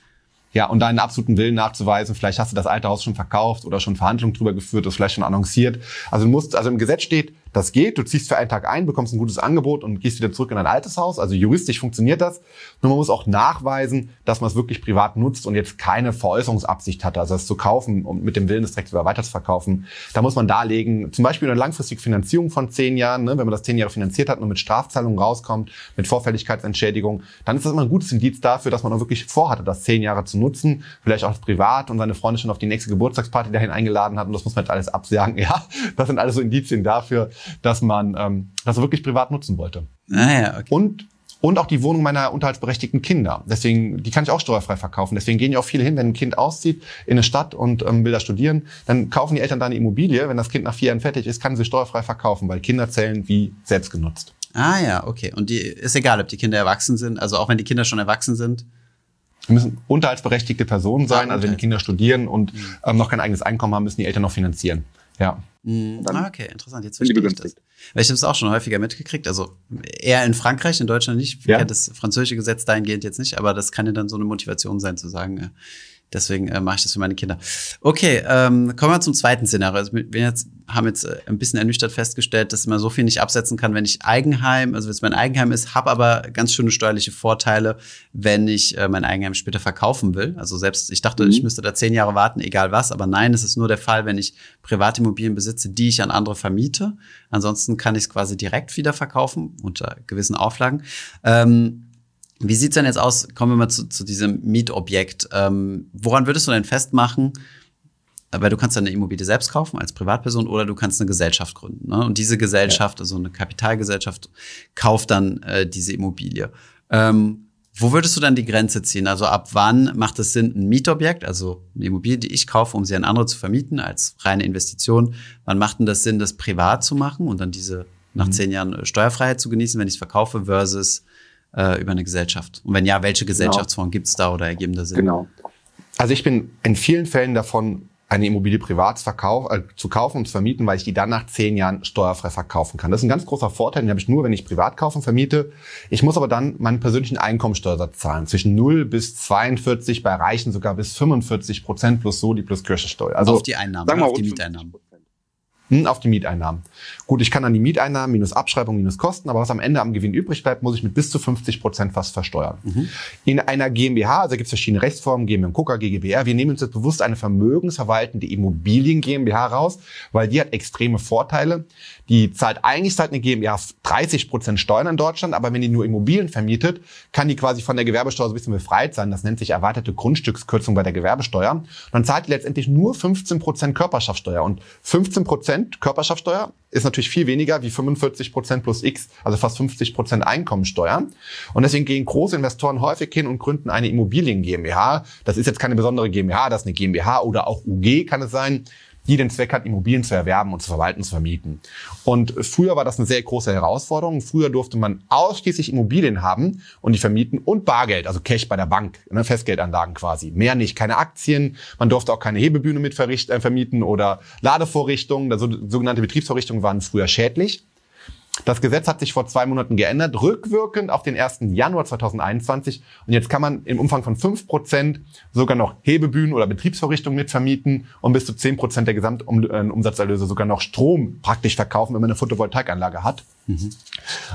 Ja, 0.52 0.66
und 0.66 0.80
deinen 0.80 0.98
absoluten 0.98 1.36
Willen 1.36 1.54
nachzuweisen. 1.54 2.14
Vielleicht 2.14 2.38
hast 2.38 2.52
du 2.52 2.56
das 2.56 2.66
alte 2.66 2.88
Haus 2.88 3.04
schon 3.04 3.14
verkauft 3.14 3.64
oder 3.64 3.80
schon 3.80 3.96
Verhandlungen 3.96 4.34
drüber 4.34 4.54
geführt, 4.54 4.86
das 4.86 4.96
vielleicht 4.96 5.14
schon 5.14 5.24
annonciert. 5.24 5.80
Also 6.10 6.24
du 6.24 6.30
musst, 6.30 6.56
also 6.56 6.70
im 6.70 6.78
Gesetz 6.78 7.02
steht, 7.02 7.34
das 7.52 7.72
geht, 7.72 7.98
du 7.98 8.02
ziehst 8.02 8.28
für 8.28 8.36
einen 8.36 8.48
Tag 8.48 8.68
ein, 8.68 8.86
bekommst 8.86 9.12
ein 9.12 9.18
gutes 9.18 9.38
Angebot 9.38 9.84
und 9.84 10.00
gehst 10.00 10.18
wieder 10.18 10.32
zurück 10.32 10.50
in 10.50 10.56
dein 10.56 10.66
altes 10.66 10.96
Haus. 10.96 11.18
Also 11.18 11.34
juristisch 11.34 11.80
funktioniert 11.80 12.20
das. 12.20 12.40
Nur 12.82 12.90
man 12.90 12.98
muss 12.98 13.10
auch 13.10 13.26
nachweisen, 13.26 14.10
dass 14.24 14.40
man 14.40 14.48
es 14.48 14.56
wirklich 14.56 14.82
privat 14.82 15.16
nutzt 15.16 15.46
und 15.46 15.54
jetzt 15.54 15.78
keine 15.78 16.12
Veräußerungsabsicht 16.12 17.04
hatte, 17.04 17.20
also 17.20 17.34
es 17.34 17.46
zu 17.46 17.56
kaufen 17.56 18.04
und 18.04 18.22
mit 18.22 18.36
dem 18.36 18.48
Willen, 18.48 18.64
es 18.64 18.72
direkt 18.72 18.92
wieder 18.92 19.04
weiter 19.04 19.22
zu 19.22 19.30
verkaufen. 19.30 19.86
Da 20.12 20.22
muss 20.22 20.34
man 20.34 20.46
darlegen, 20.46 21.12
zum 21.12 21.22
Beispiel 21.22 21.48
eine 21.50 21.58
langfristige 21.58 22.00
Finanzierung 22.00 22.50
von 22.50 22.70
zehn 22.70 22.96
Jahren, 22.96 23.24
ne, 23.24 23.30
wenn 23.30 23.46
man 23.46 23.50
das 23.52 23.62
zehn 23.62 23.78
Jahre 23.78 23.90
finanziert 23.90 24.28
hat 24.28 24.40
und 24.40 24.48
mit 24.48 24.58
Strafzahlungen 24.58 25.18
rauskommt, 25.18 25.70
mit 25.96 26.06
Vorfälligkeitsentschädigung, 26.06 27.22
dann 27.44 27.56
ist 27.56 27.64
das 27.64 27.72
immer 27.72 27.82
ein 27.82 27.88
gutes 27.88 28.12
Indiz 28.12 28.40
dafür, 28.40 28.70
dass 28.70 28.82
man 28.82 28.92
auch 28.92 29.00
wirklich 29.00 29.24
vorhatte, 29.24 29.62
das 29.62 29.82
zehn 29.82 30.02
Jahre 30.02 30.24
zu 30.24 30.38
nutzen, 30.38 30.84
vielleicht 31.02 31.24
auch 31.24 31.40
privat 31.40 31.90
und 31.90 31.98
seine 31.98 32.14
Freunde 32.14 32.40
schon 32.40 32.50
auf 32.50 32.58
die 32.58 32.66
nächste 32.66 32.90
Geburtstagsparty 32.90 33.50
dahin 33.50 33.70
eingeladen 33.70 34.18
hat 34.18 34.26
und 34.26 34.32
das 34.32 34.44
muss 34.44 34.54
man 34.54 34.64
jetzt 34.64 34.70
alles 34.70 34.88
absagen. 34.88 35.36
Ja, 35.48 35.64
das 35.96 36.08
sind 36.08 36.18
alles 36.18 36.34
so 36.34 36.40
Indizien 36.40 36.82
dafür, 36.82 37.30
dass 37.62 37.83
man 37.83 38.14
ähm, 38.18 38.50
das 38.64 38.76
wirklich 38.76 39.02
privat 39.02 39.30
nutzen 39.30 39.59
wollte. 39.59 39.87
Ah, 40.11 40.40
ja, 40.40 40.59
okay. 40.59 40.75
Und 40.75 41.07
und 41.40 41.59
auch 41.59 41.66
die 41.66 41.83
Wohnung 41.83 42.02
meiner 42.02 42.33
unterhaltsberechtigten 42.33 43.02
Kinder. 43.02 43.45
Deswegen, 43.47 44.02
die 44.02 44.11
kann 44.11 44.25
ich 44.25 44.30
auch 44.30 44.40
steuerfrei 44.40 44.76
verkaufen. 44.76 45.14
Deswegen 45.14 45.38
gehen 45.38 45.52
ja 45.52 45.61
auch 45.61 45.64
viele 45.64 45.85
hin, 45.85 45.97
wenn 45.97 46.09
ein 46.09 46.12
Kind 46.12 46.37
auszieht 46.37 46.83
in 47.07 47.12
eine 47.12 47.23
Stadt 47.23 47.54
und 47.54 47.83
ähm, 47.83 48.04
will 48.04 48.12
da 48.12 48.21
studieren, 48.21 48.66
dann 48.87 49.11
kaufen 49.11 49.37
die 49.37 49.40
Eltern 49.40 49.61
da 49.61 49.66
eine 49.66 49.76
Immobilie. 49.76 50.28
Wenn 50.28 50.37
das 50.37 50.49
Kind 50.49 50.64
nach 50.64 50.75
vier 50.75 50.88
Jahren 50.88 51.00
fertig 51.00 51.26
ist, 51.26 51.40
kann 51.40 51.57
sie 51.57 51.64
steuerfrei 51.64 52.02
verkaufen, 52.02 52.49
weil 52.49 52.61
Kinder 52.61 52.90
zählen 52.90 53.28
wie 53.28 53.52
selbst 53.64 53.90
genutzt. 53.90 54.35
Ah 54.54 54.80
ja, 54.80 55.07
okay. 55.07 55.33
Und 55.35 55.50
die 55.50 55.59
ist 55.59 55.95
egal, 55.95 56.21
ob 56.21 56.28
die 56.28 56.37
Kinder 56.37 56.59
erwachsen 56.59 56.97
sind, 56.97 57.21
also 57.21 57.37
auch 57.37 57.49
wenn 57.49 57.59
die 57.59 57.64
Kinder 57.64 57.85
schon 57.85 57.99
erwachsen 58.00 58.35
sind. 58.35 58.64
müssen 59.47 59.78
unterhaltsberechtigte 59.87 60.64
Personen 60.64 61.07
sein, 61.07 61.30
also 61.30 61.45
wenn 61.45 61.52
die 61.52 61.57
Kinder 61.57 61.78
studieren 61.78 62.26
und 62.26 62.52
mhm. 62.52 62.61
ähm, 62.85 62.97
noch 62.97 63.11
kein 63.11 63.21
eigenes 63.21 63.42
Einkommen 63.42 63.75
haben, 63.75 63.85
müssen 63.85 64.00
die 64.00 64.07
Eltern 64.07 64.23
noch 64.23 64.33
finanzieren. 64.33 64.85
Ja. 65.18 65.42
Mhm. 65.62 66.02
Ah, 66.06 66.26
okay, 66.28 66.48
interessant. 66.50 66.84
Jetzt 66.84 66.98
verstehe 66.98 67.26
ich 67.26 67.34
das. 67.34 67.56
Weil 67.92 68.02
ich 68.02 68.08
habe 68.08 68.14
es 68.14 68.25
auch 68.25 68.34
schon 68.34 68.50
häufiger 68.50 68.78
mitgekriegt. 68.78 69.26
Also 69.26 69.56
eher 70.00 70.25
in 70.25 70.34
Frankreich, 70.34 70.80
in 70.80 70.87
Deutschland 70.87 71.18
nicht. 71.18 71.40
Ich 71.40 71.46
ja. 71.46 71.64
das 71.64 71.90
französische 71.94 72.37
Gesetz 72.37 72.64
dahingehend 72.64 73.04
jetzt 73.04 73.18
nicht, 73.18 73.38
aber 73.38 73.54
das 73.54 73.72
kann 73.72 73.87
ja 73.87 73.92
dann 73.92 74.08
so 74.08 74.16
eine 74.16 74.25
Motivation 74.25 74.80
sein, 74.80 74.96
zu 74.96 75.08
sagen, 75.08 75.38
äh, 75.38 75.48
Deswegen 76.12 76.48
äh, 76.48 76.60
mache 76.60 76.76
ich 76.76 76.82
das 76.84 76.94
für 76.94 77.00
meine 77.00 77.14
Kinder. 77.14 77.38
Okay, 77.80 78.22
ähm, 78.26 78.74
kommen 78.76 78.92
wir 78.92 79.00
zum 79.00 79.12
zweiten 79.12 79.46
Szenario. 79.46 79.78
Also 79.78 79.92
wir 79.92 80.20
jetzt, 80.20 80.48
haben 80.66 80.86
jetzt 80.86 81.04
äh, 81.04 81.18
ein 81.26 81.38
bisschen 81.38 81.58
ernüchtert 81.58 81.92
festgestellt, 81.92 82.52
dass 82.52 82.66
man 82.66 82.78
so 82.78 82.88
viel 82.88 83.04
nicht 83.04 83.20
absetzen 83.20 83.58
kann, 83.58 83.74
wenn 83.74 83.84
ich 83.84 84.02
Eigenheim, 84.02 84.74
also 84.74 84.86
wenn 84.86 84.92
es 84.92 85.02
mein 85.02 85.12
Eigenheim 85.12 85.52
ist, 85.52 85.74
habe 85.74 85.90
aber 85.90 86.22
ganz 86.32 86.54
schöne 86.54 86.70
steuerliche 86.70 87.12
Vorteile, 87.12 87.76
wenn 88.14 88.48
ich 88.48 88.78
äh, 88.78 88.88
mein 88.88 89.04
Eigenheim 89.04 89.34
später 89.34 89.60
verkaufen 89.60 90.14
will. 90.14 90.34
Also 90.38 90.56
selbst, 90.56 90.90
ich 90.90 91.02
dachte, 91.02 91.24
mhm. 91.24 91.30
ich 91.30 91.42
müsste 91.42 91.60
da 91.60 91.74
zehn 91.74 91.92
Jahre 91.92 92.14
warten, 92.14 92.40
egal 92.40 92.72
was, 92.72 92.90
aber 92.90 93.06
nein, 93.06 93.34
es 93.34 93.44
ist 93.44 93.56
nur 93.56 93.68
der 93.68 93.78
Fall, 93.78 94.06
wenn 94.06 94.16
ich 94.16 94.34
Privatimmobilien 94.62 95.34
besitze, 95.34 95.68
die 95.68 95.88
ich 95.88 96.02
an 96.02 96.10
andere 96.10 96.36
vermiete. 96.36 96.96
Ansonsten 97.28 97.76
kann 97.76 97.94
ich 97.94 98.04
es 98.04 98.08
quasi 98.08 98.36
direkt 98.36 98.76
wieder 98.78 98.94
verkaufen 98.94 99.56
unter 99.62 99.96
gewissen 100.06 100.36
Auflagen. 100.36 100.84
Ähm, 101.22 101.88
wie 102.40 102.54
sieht's 102.54 102.75
denn 102.75 102.85
jetzt 102.85 102.99
aus? 102.99 103.28
Kommen 103.35 103.52
wir 103.52 103.57
mal 103.57 103.68
zu, 103.68 103.88
zu 103.88 104.04
diesem 104.04 104.40
Mietobjekt. 104.42 105.28
Ähm, 105.33 105.90
woran 105.92 106.26
würdest 106.26 106.47
du 106.47 106.52
denn 106.52 106.64
festmachen? 106.64 107.33
Weil 108.30 108.50
du 108.50 108.57
kannst 108.57 108.76
eine 108.76 108.90
Immobilie 108.90 109.25
selbst 109.25 109.50
kaufen 109.50 109.78
als 109.78 109.92
Privatperson 109.92 110.47
oder 110.47 110.66
du 110.66 110.75
kannst 110.75 111.00
eine 111.00 111.09
Gesellschaft 111.09 111.54
gründen. 111.54 111.88
Ne? 111.88 112.04
Und 112.04 112.18
diese 112.18 112.37
Gesellschaft, 112.37 112.99
ja. 112.99 113.02
also 113.02 113.16
eine 113.16 113.30
Kapitalgesellschaft, 113.30 114.28
kauft 114.75 115.11
dann 115.11 115.42
äh, 115.45 115.66
diese 115.66 115.95
Immobilie. 115.95 116.52
Ähm, 116.90 117.49
wo 117.80 117.92
würdest 117.92 118.16
du 118.16 118.21
dann 118.21 118.35
die 118.35 118.45
Grenze 118.45 118.83
ziehen? 118.83 119.07
Also 119.07 119.25
ab 119.25 119.50
wann 119.52 119.92
macht 119.97 120.18
es 120.18 120.33
Sinn, 120.33 120.52
ein 120.57 120.68
Mietobjekt, 120.68 121.25
also 121.25 121.64
eine 121.75 121.87
Immobilie, 121.87 122.18
die 122.18 122.33
ich 122.33 122.47
kaufe, 122.47 122.76
um 122.76 122.85
sie 122.85 122.97
an 122.97 123.04
andere 123.04 123.26
zu 123.26 123.38
vermieten, 123.38 123.80
als 123.80 124.16
reine 124.21 124.45
Investition? 124.45 125.14
Wann 125.45 125.59
macht 125.59 125.78
denn 125.78 125.87
das 125.87 126.02
Sinn, 126.02 126.18
das 126.18 126.35
privat 126.35 126.85
zu 126.85 126.97
machen 126.97 127.28
und 127.28 127.40
dann 127.40 127.50
diese 127.50 127.87
nach 128.14 128.26
mhm. 128.26 128.33
zehn 128.33 128.52
Jahren 128.52 128.85
Steuerfreiheit 128.85 129.40
zu 129.40 129.49
genießen, 129.49 129.80
wenn 129.80 129.88
ich 129.88 129.95
es 129.95 129.99
verkaufe, 129.99 130.47
versus 130.47 131.04
äh, 131.56 131.80
über 131.80 131.92
eine 131.92 132.04
Gesellschaft? 132.04 132.62
Und 132.64 132.74
wenn 132.74 132.86
ja, 132.86 133.02
welche 133.02 133.24
genau. 133.24 133.32
Gesellschaftsform 133.32 133.86
genau. 133.86 133.92
gibt 133.92 134.06
es 134.06 134.16
da 134.16 134.32
oder 134.32 134.46
ergeben 134.46 134.74
da 134.74 134.84
Sinn? 134.84 134.98
Genau. 134.98 135.26
Also 135.96 136.12
ich 136.12 136.22
bin 136.22 136.50
in 136.62 136.76
vielen 136.76 137.06
Fällen 137.06 137.34
davon, 137.34 137.88
eine 138.10 138.26
Immobilie 138.26 138.58
privat 138.58 138.98
verkauf, 138.98 139.50
äh, 139.52 139.62
zu 139.76 139.88
kaufen 139.88 140.18
und 140.18 140.26
zu 140.26 140.32
vermieten, 140.32 140.66
weil 140.66 140.78
ich 140.78 140.84
die 140.84 140.94
dann 140.94 141.10
nach 141.10 141.26
zehn 141.26 141.56
Jahren 141.58 141.84
steuerfrei 141.84 142.30
verkaufen 142.30 142.78
kann. 142.78 142.90
Das 142.90 143.00
ist 143.00 143.04
ein 143.04 143.10
ganz 143.10 143.26
großer 143.26 143.50
Vorteil, 143.50 143.82
den 143.82 143.90
habe 143.90 144.00
ich 144.00 144.08
nur, 144.08 144.24
wenn 144.24 144.32
ich 144.32 144.46
privat 144.46 144.78
kaufe 144.78 144.96
und 144.98 145.02
vermiete. 145.02 145.52
Ich 145.90 146.02
muss 146.02 146.16
aber 146.16 146.26
dann 146.26 146.54
meinen 146.58 146.80
persönlichen 146.80 147.18
Einkommensteuersatz 147.18 147.98
zahlen. 147.98 148.26
Zwischen 148.26 148.54
0 148.54 148.86
bis 148.86 149.14
42, 149.16 150.02
bei 150.02 150.14
Reichen 150.14 150.52
sogar 150.52 150.74
bis 150.74 150.96
45 150.96 151.64
Prozent 151.64 152.00
plus 152.00 152.20
Soli 152.20 152.42
plus 152.42 152.64
Kirchensteuer. 152.64 153.14
Also, 153.14 153.34
auf 153.34 153.42
die 153.42 153.56
Einnahmen, 153.56 153.86
sagen 153.86 154.00
wir 154.00 154.06
auf 154.06 154.14
die 154.14 154.22
Mieteinnahmen. 154.22 154.72
Hm, 155.68 155.87
auf 155.87 156.00
die 156.00 156.08
Mieteinnahmen. 156.08 156.62
Gut, 157.06 157.20
ich 157.20 157.30
kann 157.30 157.42
dann 157.42 157.52
die 157.52 157.60
Mieteinnahmen 157.60 158.12
minus 158.12 158.32
Abschreibung 158.32 158.76
minus 158.76 158.98
Kosten, 158.98 159.28
aber 159.28 159.40
was 159.40 159.50
am 159.50 159.60
Ende 159.60 159.80
am 159.80 159.92
Gewinn 159.92 160.14
übrig 160.14 160.42
bleibt, 160.42 160.62
muss 160.62 160.76
ich 160.76 160.82
mit 160.82 160.94
bis 160.94 161.10
zu 161.10 161.18
50 161.18 161.60
Prozent 161.60 161.92
fast 161.92 162.14
versteuern. 162.14 162.58
Mhm. 162.62 162.88
In 163.25 163.40
einer 163.40 163.70
GmbH, 163.70 164.22
also 164.22 164.37
gibt 164.37 164.46
es 164.46 164.50
verschiedene 164.50 164.82
Rechtsformen, 164.82 165.26
GmbH, 165.26 165.52
KUKA, 165.52 165.76
GGBR, 165.76 166.26
wir 166.26 166.34
nehmen 166.34 166.52
uns 166.52 166.60
jetzt 166.60 166.72
bewusst 166.72 167.02
eine 167.02 167.16
vermögensverwaltende 167.16 168.26
Immobilien 168.26 169.00
GmbH 169.00 169.46
raus, 169.46 169.78
weil 170.12 170.28
die 170.28 170.40
hat 170.40 170.52
extreme 170.52 170.98
Vorteile. 170.98 171.64
Die 172.08 172.32
zahlt 172.32 172.60
eigentlich 172.62 172.94
seit 172.94 173.10
eine 173.10 173.20
GmbH 173.20 173.58
30 173.82 174.30
Prozent 174.30 174.60
Steuern 174.60 174.86
in 174.86 174.96
Deutschland, 174.96 175.34
aber 175.34 175.52
wenn 175.52 175.60
die 175.60 175.68
nur 175.68 175.84
Immobilien 175.84 176.28
vermietet, 176.28 176.80
kann 177.12 177.28
die 177.28 177.36
quasi 177.36 177.62
von 177.62 177.76
der 177.76 177.84
Gewerbesteuer 177.84 178.28
so 178.28 178.32
ein 178.32 178.34
bisschen 178.34 178.52
befreit 178.52 178.94
sein. 178.94 179.10
Das 179.10 179.24
nennt 179.24 179.38
sich 179.38 179.50
erwartete 179.50 179.92
Grundstückskürzung 179.92 180.74
bei 180.74 180.82
der 180.82 180.92
Gewerbesteuer. 180.92 181.52
Und 181.52 181.66
dann 181.92 182.04
zahlt 182.04 182.26
die 182.26 182.30
letztendlich 182.30 182.68
nur 182.68 182.94
15 182.94 183.38
Prozent 183.38 183.74
Körperschaftssteuer. 183.74 184.42
Und 184.42 184.60
15 184.82 185.24
Prozent 185.24 185.80
Körperschaftssteuer 185.80 186.52
ist 186.70 186.84
natürlich 186.84 187.08
viel 187.08 187.26
weniger 187.26 187.62
wie 187.62 187.70
45 187.70 188.32
Prozent 188.32 188.62
plus 188.62 188.82
X, 188.82 189.08
also 189.24 189.38
fast 189.38 189.56
50 189.56 189.94
Prozent 189.94 190.26
Einkommensteuer. 190.26 191.06
Und 191.54 191.62
deswegen 191.62 191.84
gehen 191.84 192.04
große 192.04 192.36
Investoren 192.36 192.80
häufig 192.80 193.12
hin 193.12 193.26
und 193.26 193.38
gründen 193.38 193.70
eine 193.70 193.88
Immobilien 193.88 194.42
GmbH. 194.42 195.04
Das 195.24 195.36
ist 195.36 195.46
jetzt 195.46 195.58
keine 195.58 195.76
besondere 195.76 196.10
GmbH, 196.10 196.50
das 196.50 196.62
ist 196.62 196.66
eine 196.66 196.74
GmbH 196.74 197.20
oder 197.20 197.46
auch 197.46 197.62
UG 197.64 198.06
kann 198.06 198.22
es 198.22 198.30
sein 198.30 198.64
die 199.08 199.16
den 199.16 199.30
Zweck 199.30 199.52
hat, 199.52 199.66
Immobilien 199.66 200.04
zu 200.04 200.14
erwerben 200.14 200.52
und 200.52 200.60
zu 200.60 200.68
verwalten, 200.68 201.02
zu 201.02 201.10
vermieten. 201.10 201.60
Und 202.04 202.34
früher 202.42 202.76
war 202.76 202.84
das 202.84 202.98
eine 202.98 203.06
sehr 203.06 203.22
große 203.22 203.52
Herausforderung. 203.52 204.20
Früher 204.20 204.50
durfte 204.50 204.78
man 204.78 205.02
ausschließlich 205.08 205.72
Immobilien 205.72 206.22
haben 206.22 206.62
und 206.80 206.92
die 206.92 206.98
vermieten 206.98 207.38
und 207.38 207.64
Bargeld, 207.64 208.06
also 208.06 208.20
Cash 208.20 208.48
bei 208.48 208.56
der 208.56 208.66
Bank, 208.66 208.98
ne, 209.10 209.24
Festgeldanlagen 209.24 209.94
quasi. 209.94 210.30
Mehr 210.30 210.54
nicht, 210.54 210.76
keine 210.76 210.98
Aktien. 210.98 211.56
Man 211.78 211.88
durfte 211.88 212.12
auch 212.12 212.20
keine 212.20 212.38
Hebebühne 212.38 212.78
mit 212.78 212.98
äh, 212.98 213.40
vermieten 213.40 213.82
oder 213.82 214.20
Ladevorrichtungen. 214.42 215.32
Also 215.32 215.48
sogenannte 215.68 216.02
Betriebsvorrichtungen 216.02 216.62
waren 216.62 216.80
früher 216.80 217.08
schädlich. 217.08 217.64
Das 218.44 218.61
Gesetz 218.61 218.88
hat 218.88 219.00
sich 219.00 219.12
vor 219.12 219.26
zwei 219.26 219.47
Monaten 219.47 219.76
geändert, 219.76 220.20
rückwirkend 220.20 220.90
auf 220.90 221.02
den 221.02 221.18
1. 221.18 221.38
Januar 221.52 221.85
2021. 221.85 222.82
Und 223.06 223.12
jetzt 223.12 223.28
kann 223.28 223.42
man 223.42 223.64
im 223.64 223.80
Umfang 223.80 224.02
von 224.02 224.16
fünf 224.16 224.47
Prozent 224.47 225.00
sogar 225.32 225.56
noch 225.56 225.75
Hebebühnen 225.82 226.32
oder 226.32 226.47
Betriebsvorrichtungen 226.47 227.16
mitvermieten 227.16 227.87
und 228.00 228.12
bis 228.12 228.26
zu 228.26 228.35
zehn 228.35 228.56
Prozent 228.56 228.87
der 228.87 228.94
Gesamtumsatzerlöse 228.94 230.26
sogar 230.26 230.47
noch 230.47 230.61
Strom 230.61 231.18
praktisch 231.23 231.56
verkaufen, 231.56 231.94
wenn 231.94 232.00
man 232.00 232.11
eine 232.11 232.16
Photovoltaikanlage 232.16 233.02
hat. 233.02 233.25
Mhm. 233.47 233.70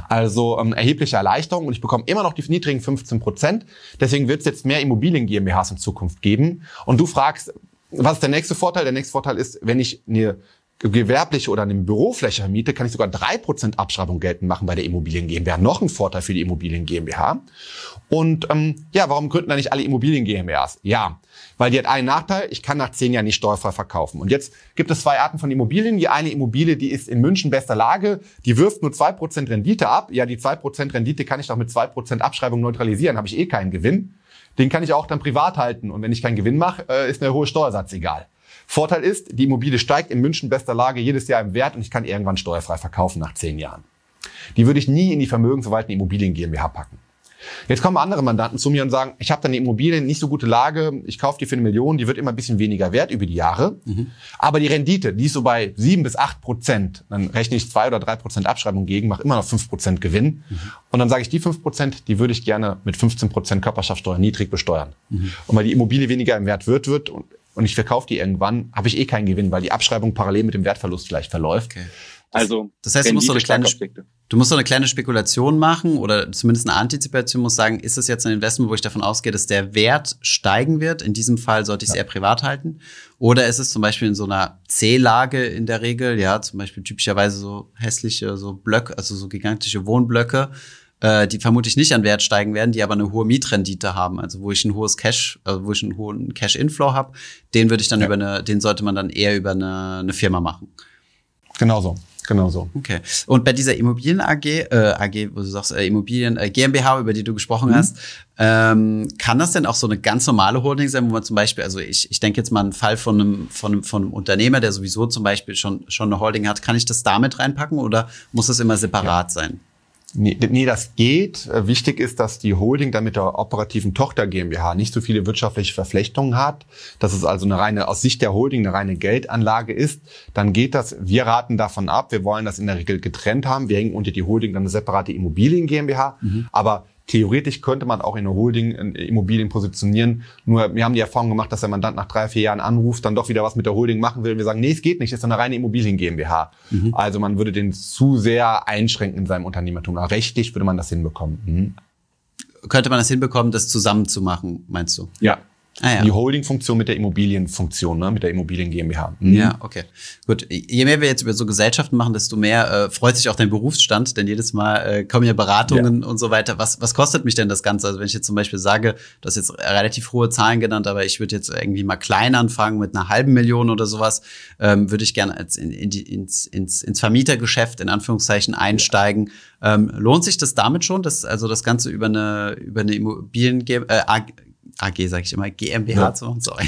Also 0.09 0.59
ähm, 0.59 0.73
erhebliche 0.73 1.15
Erleichterung 1.15 1.67
und 1.67 1.73
ich 1.73 1.81
bekomme 1.81 2.03
immer 2.07 2.23
noch 2.23 2.33
die 2.33 2.43
niedrigen 2.47 2.81
15 2.81 3.19
Prozent. 3.19 3.65
Deswegen 3.99 4.27
wird 4.27 4.39
es 4.39 4.45
jetzt 4.45 4.65
mehr 4.65 4.81
Immobilien 4.81 5.27
GmbHs 5.27 5.71
in 5.71 5.77
Zukunft 5.77 6.21
geben. 6.21 6.63
Und 6.85 6.99
du 6.99 7.05
fragst, 7.05 7.53
was 7.91 8.13
ist 8.13 8.23
der 8.23 8.29
nächste 8.29 8.55
Vorteil? 8.55 8.83
Der 8.83 8.93
nächste 8.93 9.11
Vorteil 9.11 9.37
ist, 9.37 9.59
wenn 9.61 9.79
ich 9.79 10.01
eine 10.07 10.37
gewerbliche 10.89 11.49
oder 11.49 11.63
eine 11.63 11.75
Bürofläche 11.75 12.41
vermiete, 12.41 12.73
kann 12.73 12.85
ich 12.85 12.91
sogar 12.91 13.07
drei 13.07 13.37
Prozent 13.37 13.79
Abschreibung 13.79 14.19
geltend 14.19 14.49
machen 14.49 14.65
bei 14.65 14.75
der 14.75 14.83
Immobilien 14.83 15.27
GmbH. 15.27 15.57
Noch 15.57 15.81
ein 15.81 15.89
Vorteil 15.89 16.21
für 16.21 16.33
die 16.33 16.41
Immobilien 16.41 16.85
GmbH. 16.85 17.41
Und 18.09 18.47
ähm, 18.49 18.85
ja, 18.91 19.09
warum 19.09 19.29
gründen 19.29 19.49
da 19.49 19.55
nicht 19.55 19.71
alle 19.71 19.81
Immobilien 19.81 20.25
GmbHs? 20.25 20.79
Ja, 20.83 21.19
weil 21.57 21.71
die 21.71 21.79
hat 21.79 21.85
einen 21.85 22.05
Nachteil, 22.07 22.47
ich 22.51 22.61
kann 22.61 22.77
nach 22.77 22.91
zehn 22.91 23.13
Jahren 23.13 23.25
nicht 23.25 23.35
steuerfrei 23.35 23.71
verkaufen. 23.71 24.19
Und 24.19 24.29
jetzt 24.29 24.53
gibt 24.75 24.91
es 24.91 25.01
zwei 25.01 25.19
Arten 25.19 25.39
von 25.39 25.51
Immobilien. 25.51 25.97
Die 25.97 26.09
eine 26.09 26.29
Immobilie, 26.29 26.75
die 26.75 26.91
ist 26.91 27.07
in 27.07 27.21
München 27.21 27.49
bester 27.49 27.75
Lage, 27.75 28.19
die 28.45 28.57
wirft 28.57 28.81
nur 28.81 28.91
zwei 28.91 29.11
Prozent 29.11 29.49
Rendite 29.49 29.87
ab. 29.87 30.09
Ja, 30.11 30.25
die 30.25 30.37
zwei 30.37 30.55
Prozent 30.55 30.93
Rendite 30.93 31.25
kann 31.25 31.39
ich 31.39 31.47
doch 31.47 31.55
mit 31.55 31.71
zwei 31.71 31.87
Prozent 31.87 32.21
Abschreibung 32.21 32.59
neutralisieren, 32.61 33.17
habe 33.17 33.27
ich 33.27 33.37
eh 33.37 33.45
keinen 33.45 33.71
Gewinn. 33.71 34.15
Den 34.57 34.69
kann 34.69 34.83
ich 34.83 34.93
auch 34.93 35.07
dann 35.07 35.19
privat 35.19 35.57
halten. 35.57 35.89
Und 35.89 36.01
wenn 36.01 36.11
ich 36.11 36.21
keinen 36.21 36.35
Gewinn 36.35 36.57
mache, 36.57 36.85
äh, 36.89 37.09
ist 37.09 37.23
eine 37.23 37.33
hohe 37.33 37.47
Steuersatz 37.47 37.93
egal. 37.93 38.27
Vorteil 38.67 39.03
ist, 39.03 39.37
die 39.37 39.43
Immobilie 39.43 39.79
steigt 39.79 40.11
in 40.11 40.21
München 40.21 40.49
bester 40.49 40.73
Lage 40.73 40.99
jedes 40.99 41.27
Jahr 41.27 41.41
im 41.41 41.53
Wert 41.53 41.75
und 41.75 41.81
ich 41.81 41.91
kann 41.91 42.05
irgendwann 42.05 42.37
steuerfrei 42.37 42.77
verkaufen 42.77 43.19
nach 43.19 43.33
zehn 43.33 43.59
Jahren. 43.59 43.83
Die 44.57 44.65
würde 44.65 44.79
ich 44.79 44.87
nie 44.87 45.13
in 45.13 45.19
die 45.19 45.27
vermögensverwaltende 45.27 45.93
Immobilien 45.93 46.33
GmbH 46.33 46.67
packen. 46.69 46.97
Jetzt 47.67 47.81
kommen 47.81 47.97
andere 47.97 48.21
Mandanten 48.23 48.57
zu 48.57 48.69
mir 48.69 48.83
und 48.83 48.89
sagen, 48.89 49.13
ich 49.19 49.31
habe 49.31 49.41
da 49.41 49.47
eine 49.47 49.57
Immobilie, 49.57 50.01
nicht 50.01 50.19
so 50.19 50.27
gute 50.27 50.45
Lage, 50.45 51.01
ich 51.05 51.19
kaufe 51.19 51.37
die 51.39 51.45
für 51.45 51.55
eine 51.55 51.61
Million, 51.61 51.97
die 51.97 52.07
wird 52.07 52.17
immer 52.17 52.31
ein 52.31 52.35
bisschen 52.35 52.59
weniger 52.59 52.91
wert 52.91 53.11
über 53.11 53.25
die 53.25 53.33
Jahre. 53.33 53.77
Mhm. 53.85 54.07
Aber 54.37 54.59
die 54.59 54.67
Rendite, 54.67 55.13
die 55.13 55.25
ist 55.25 55.33
so 55.33 55.41
bei 55.41 55.73
sieben 55.75 56.03
bis 56.03 56.15
acht 56.15 56.41
Prozent. 56.41 57.03
Dann 57.09 57.27
rechne 57.27 57.57
ich 57.57 57.69
zwei 57.69 57.87
oder 57.87 57.99
drei 57.99 58.15
Prozent 58.15 58.47
Abschreibung 58.47 58.85
gegen, 58.85 59.07
mache 59.07 59.23
immer 59.23 59.35
noch 59.35 59.45
fünf 59.45 59.69
Prozent 59.69 60.01
Gewinn. 60.01 60.43
Mhm. 60.49 60.59
Und 60.91 60.99
dann 60.99 61.09
sage 61.09 61.21
ich, 61.21 61.29
die 61.29 61.39
fünf 61.39 61.61
Prozent, 61.61 62.07
die 62.07 62.19
würde 62.19 62.31
ich 62.31 62.45
gerne 62.45 62.77
mit 62.83 62.97
15 62.97 63.29
Prozent 63.29 63.61
Körperschaftssteuer 63.61 64.17
niedrig 64.17 64.49
besteuern. 64.49 64.93
Mhm. 65.09 65.31
Und 65.47 65.55
weil 65.55 65.65
die 65.65 65.71
Immobilie 65.71 66.09
weniger 66.09 66.37
im 66.37 66.45
Wert 66.45 66.67
wird, 66.67 66.87
wird 66.87 67.09
und 67.09 67.25
und 67.53 67.65
ich 67.65 67.75
verkaufe 67.75 68.07
die 68.07 68.17
irgendwann, 68.17 68.71
habe 68.73 68.87
ich 68.87 68.97
eh 68.97 69.05
keinen 69.05 69.25
Gewinn, 69.25 69.51
weil 69.51 69.61
die 69.61 69.71
Abschreibung 69.71 70.13
parallel 70.13 70.43
mit 70.43 70.53
dem 70.53 70.65
Wertverlust 70.65 71.07
vielleicht 71.07 71.31
verläuft. 71.31 71.71
Okay. 71.71 71.85
Also, 72.33 72.71
das 72.81 72.95
heißt, 72.95 73.09
du 73.09 73.13
musst, 73.13 73.27
so 73.27 73.33
eine 73.33 73.41
kleine, 73.41 73.67
du 74.29 74.37
musst 74.37 74.49
so 74.49 74.55
eine 74.55 74.63
kleine 74.63 74.87
Spekulation 74.87 75.59
machen 75.59 75.97
oder 75.97 76.31
zumindest 76.31 76.67
eine 76.67 76.77
Antizipation 76.77 77.43
muss 77.43 77.55
sagen, 77.55 77.79
ist 77.79 77.97
es 77.97 78.07
jetzt 78.07 78.25
ein 78.25 78.33
Investment, 78.33 78.71
wo 78.71 78.73
ich 78.73 78.81
davon 78.81 79.03
ausgehe, 79.03 79.31
dass 79.31 79.45
der 79.45 79.75
Wert 79.75 80.17
steigen 80.21 80.79
wird? 80.79 81.03
In 81.03 81.13
diesem 81.13 81.37
Fall 81.37 81.63
sollte 81.63 81.85
ich 81.85 81.89
es 81.89 81.95
ja. 81.95 82.01
eher 82.01 82.07
privat 82.07 82.41
halten. 82.41 82.79
Oder 83.19 83.45
ist 83.45 83.59
es 83.59 83.69
zum 83.69 83.83
Beispiel 83.83 84.07
in 84.07 84.15
so 84.15 84.23
einer 84.23 84.59
C-Lage 84.67 85.45
in 85.45 85.67
der 85.67 85.83
Regel, 85.83 86.19
ja, 86.19 86.41
zum 86.41 86.57
Beispiel 86.57 86.81
typischerweise 86.81 87.37
so 87.37 87.71
hässliche, 87.75 88.35
so 88.35 88.53
Blöcke, 88.53 88.97
also 88.97 89.15
so 89.15 89.27
gigantische 89.29 89.85
Wohnblöcke, 89.85 90.49
äh, 91.03 91.27
die 91.27 91.37
vermutlich 91.39 91.75
nicht 91.75 91.93
an 91.93 92.03
Wert 92.03 92.23
steigen 92.23 92.53
werden, 92.53 92.71
die 92.71 92.81
aber 92.81 92.93
eine 92.93 93.11
hohe 93.11 93.25
Mietrendite 93.25 93.93
haben, 93.93 94.19
also 94.19 94.39
wo 94.39 94.51
ich 94.51 94.63
ein 94.63 94.73
hohes 94.73 94.95
Cash, 94.95 95.37
also 95.43 95.65
wo 95.65 95.73
ich 95.73 95.83
einen 95.83 95.97
hohen 95.97 96.33
Cash-Inflow 96.33 96.93
habe, 96.93 97.11
den 97.53 97.69
würde 97.69 97.81
ich 97.81 97.89
dann 97.89 97.99
ja. 97.99 98.05
über 98.05 98.13
eine, 98.13 98.41
den 98.41 98.61
sollte 98.61 98.85
man 98.85 98.95
dann 98.95 99.09
eher 99.09 99.35
über 99.35 99.51
eine, 99.51 99.97
eine 99.99 100.13
Firma 100.13 100.39
machen. 100.39 100.69
Genau 101.59 101.81
so. 101.81 101.95
Genau 102.25 102.49
so. 102.49 102.69
Okay. 102.73 103.01
Und 103.25 103.43
bei 103.43 103.51
dieser 103.51 103.75
Immobilien 103.75 104.21
AG, 104.21 104.45
äh, 104.45 104.93
AG, 104.97 105.35
wo 105.35 105.41
du 105.41 105.45
sagst, 105.45 105.73
äh, 105.73 105.85
Immobilien 105.85 106.37
äh, 106.37 106.49
GmbH, 106.49 107.01
über 107.01 107.11
die 107.11 107.25
du 107.25 107.33
gesprochen 107.33 107.71
mhm. 107.71 107.75
hast, 107.75 107.97
ähm, 108.37 109.09
kann 109.17 109.39
das 109.39 109.51
denn 109.51 109.65
auch 109.65 109.75
so 109.75 109.87
eine 109.87 109.99
ganz 109.99 110.25
normale 110.25 110.63
Holding 110.63 110.87
sein, 110.87 111.09
wo 111.09 111.11
man 111.11 111.23
zum 111.23 111.35
Beispiel, 111.35 111.65
also 111.65 111.79
ich, 111.79 112.09
ich 112.09 112.21
denke 112.21 112.39
jetzt 112.39 112.49
mal 112.49 112.61
einen 112.61 112.71
Fall 112.71 112.95
von 112.95 113.19
einem, 113.19 113.49
von 113.49 113.73
einem, 113.73 113.83
von 113.83 114.03
einem 114.03 114.13
Unternehmer, 114.13 114.61
der 114.61 114.71
sowieso 114.71 115.05
zum 115.05 115.23
Beispiel 115.23 115.55
schon, 115.55 115.83
schon 115.89 116.13
eine 116.13 116.21
Holding 116.21 116.47
hat, 116.47 116.61
kann 116.61 116.77
ich 116.77 116.85
das 116.85 117.03
damit 117.03 117.39
reinpacken 117.39 117.77
oder 117.77 118.07
muss 118.31 118.47
das 118.47 118.61
immer 118.61 118.77
separat 118.77 119.27
ja. 119.35 119.41
sein? 119.41 119.59
Nee, 120.15 120.37
nee, 120.49 120.65
das 120.65 120.95
geht. 120.95 121.47
Äh, 121.47 121.65
wichtig 121.67 121.99
ist, 121.99 122.19
dass 122.19 122.37
die 122.37 122.53
Holding 122.53 122.91
dann 122.91 123.03
mit 123.03 123.15
der 123.15 123.39
operativen 123.39 123.93
Tochter 123.93 124.27
GmbH 124.27 124.75
nicht 124.75 124.93
so 124.93 125.01
viele 125.01 125.25
wirtschaftliche 125.25 125.73
Verflechtungen 125.73 126.37
hat, 126.37 126.65
dass 126.99 127.13
es 127.13 127.25
also 127.25 127.45
eine 127.45 127.57
reine, 127.57 127.87
aus 127.87 128.01
Sicht 128.01 128.21
der 128.21 128.33
Holding 128.33 128.65
eine 128.65 128.73
reine 128.73 128.95
Geldanlage 128.95 129.73
ist. 129.73 130.01
Dann 130.33 130.53
geht 130.53 130.75
das, 130.75 130.95
wir 130.99 131.25
raten 131.25 131.57
davon 131.57 131.89
ab, 131.89 132.11
wir 132.11 132.23
wollen 132.23 132.45
das 132.45 132.59
in 132.59 132.67
der 132.67 132.77
Regel 132.77 132.99
getrennt 132.99 133.47
haben. 133.47 133.69
Wir 133.69 133.77
hängen 133.77 133.95
unter 133.95 134.11
die 134.11 134.23
Holding 134.23 134.53
dann 134.53 134.63
eine 134.63 134.69
separate 134.69 135.11
Immobilien 135.11 135.65
GmbH. 135.65 136.17
Mhm. 136.21 136.47
Aber 136.51 136.85
Theoretisch 137.05 137.61
könnte 137.61 137.85
man 137.85 138.01
auch 138.01 138.15
in 138.15 138.25
eine 138.25 138.33
Holding 138.33 138.71
Immobilien 138.95 139.49
positionieren. 139.49 140.23
Nur 140.45 140.73
wir 140.73 140.85
haben 140.85 140.93
die 140.93 141.01
Erfahrung 141.01 141.29
gemacht, 141.29 141.51
dass 141.51 141.59
der 141.59 141.69
Mandant 141.69 141.97
nach 141.97 142.07
drei, 142.07 142.29
vier 142.29 142.43
Jahren 142.43 142.61
anruft, 142.61 143.03
dann 143.03 143.13
doch 143.13 143.27
wieder 143.27 143.43
was 143.43 143.55
mit 143.57 143.65
der 143.65 143.73
Holding 143.73 143.99
machen 143.99 144.23
will. 144.23 144.31
Und 144.31 144.37
wir 144.37 144.45
sagen, 144.45 144.61
nee, 144.61 144.71
es 144.71 144.81
geht 144.81 144.99
nicht, 145.01 145.11
das 145.11 145.19
ist 145.19 145.25
eine 145.25 145.37
reine 145.37 145.55
Immobilien 145.55 145.97
GmbH. 145.97 146.51
Mhm. 146.71 146.93
Also 146.93 147.19
man 147.19 147.37
würde 147.37 147.51
den 147.51 147.73
zu 147.73 148.17
sehr 148.17 148.67
einschränken 148.69 149.19
in 149.19 149.25
seinem 149.25 149.45
Unternehmertum. 149.45 149.97
Aber 149.97 150.11
rechtlich 150.11 150.55
würde 150.55 150.65
man 150.65 150.77
das 150.77 150.89
hinbekommen. 150.89 151.39
Mhm. 151.45 151.73
Könnte 152.69 152.89
man 152.89 152.99
das 152.99 153.09
hinbekommen, 153.09 153.51
das 153.51 153.67
zusammen 153.67 154.07
zu 154.07 154.21
machen, 154.21 154.63
meinst 154.69 154.97
du? 154.97 155.09
Ja, 155.19 155.39
Ah, 155.81 155.95
ja. 155.95 156.01
Die 156.03 156.11
Holding-Funktion 156.11 156.77
mit 156.77 156.87
der 156.87 156.95
Immobilienfunktion, 156.95 157.97
ne? 157.97 158.11
mit 158.11 158.21
der 158.21 158.29
Immobilien 158.29 158.69
GmbH. 158.69 159.15
Mhm. 159.19 159.33
Ja, 159.33 159.57
okay. 159.59 159.83
Gut. 160.27 160.45
Je 160.49 160.85
mehr 160.85 161.01
wir 161.01 161.07
jetzt 161.07 161.23
über 161.23 161.33
so 161.33 161.47
Gesellschaften 161.47 161.97
machen, 161.97 162.13
desto 162.13 162.35
mehr 162.35 162.71
äh, 162.71 162.89
freut 162.91 163.17
sich 163.17 163.27
auch 163.27 163.35
dein 163.35 163.49
Berufsstand, 163.49 164.15
denn 164.15 164.27
jedes 164.27 164.53
Mal 164.53 164.77
äh, 164.77 165.03
kommen 165.03 165.25
ja 165.25 165.33
Beratungen 165.33 166.03
ja. 166.03 166.07
und 166.07 166.19
so 166.19 166.29
weiter. 166.29 166.59
Was, 166.59 166.79
was 166.79 166.93
kostet 166.93 167.25
mich 167.25 167.33
denn 167.33 167.49
das 167.49 167.63
Ganze? 167.63 167.87
Also 167.87 167.99
wenn 167.99 168.05
ich 168.05 168.13
jetzt 168.13 168.27
zum 168.27 168.35
Beispiel 168.35 168.59
sage, 168.59 168.95
du 169.21 169.27
hast 169.27 169.35
jetzt 169.35 169.51
relativ 169.59 170.11
hohe 170.13 170.29
Zahlen 170.29 170.59
genannt, 170.59 170.85
aber 170.85 171.05
ich 171.05 171.19
würde 171.19 171.35
jetzt 171.35 171.49
irgendwie 171.49 171.83
mal 171.83 171.97
klein 171.97 172.35
anfangen 172.35 172.77
mit 172.77 172.95
einer 172.95 173.09
halben 173.09 173.33
Million 173.33 173.71
oder 173.71 173.87
sowas, 173.87 174.21
ähm, 174.59 174.91
würde 174.91 175.03
ich 175.03 175.15
gerne 175.15 175.43
in, 175.57 175.71
in 175.71 175.89
die, 175.89 176.03
ins, 176.03 176.45
ins, 176.45 176.83
ins 176.83 176.99
Vermietergeschäft 176.99 177.79
in 177.79 177.89
Anführungszeichen 177.89 178.53
einsteigen. 178.53 179.31
Ja. 179.59 179.73
Ähm, 179.73 179.91
lohnt 179.95 180.23
sich 180.23 180.37
das 180.37 180.53
damit 180.53 180.85
schon, 180.85 181.01
dass 181.01 181.25
also 181.25 181.47
das 181.47 181.63
Ganze 181.63 181.89
über 181.89 182.05
eine 182.05 182.55
über 182.59 182.81
eine 182.81 182.93
Immobilien 182.93 183.65
äh, 183.67 183.85
AG, 184.79 185.07
sage 185.07 185.23
ich 185.23 185.33
immer, 185.33 185.49
GmbH 185.49 186.01
ja. 186.01 186.13
zu 186.13 186.25
machen, 186.25 186.41
sorry. 186.41 186.67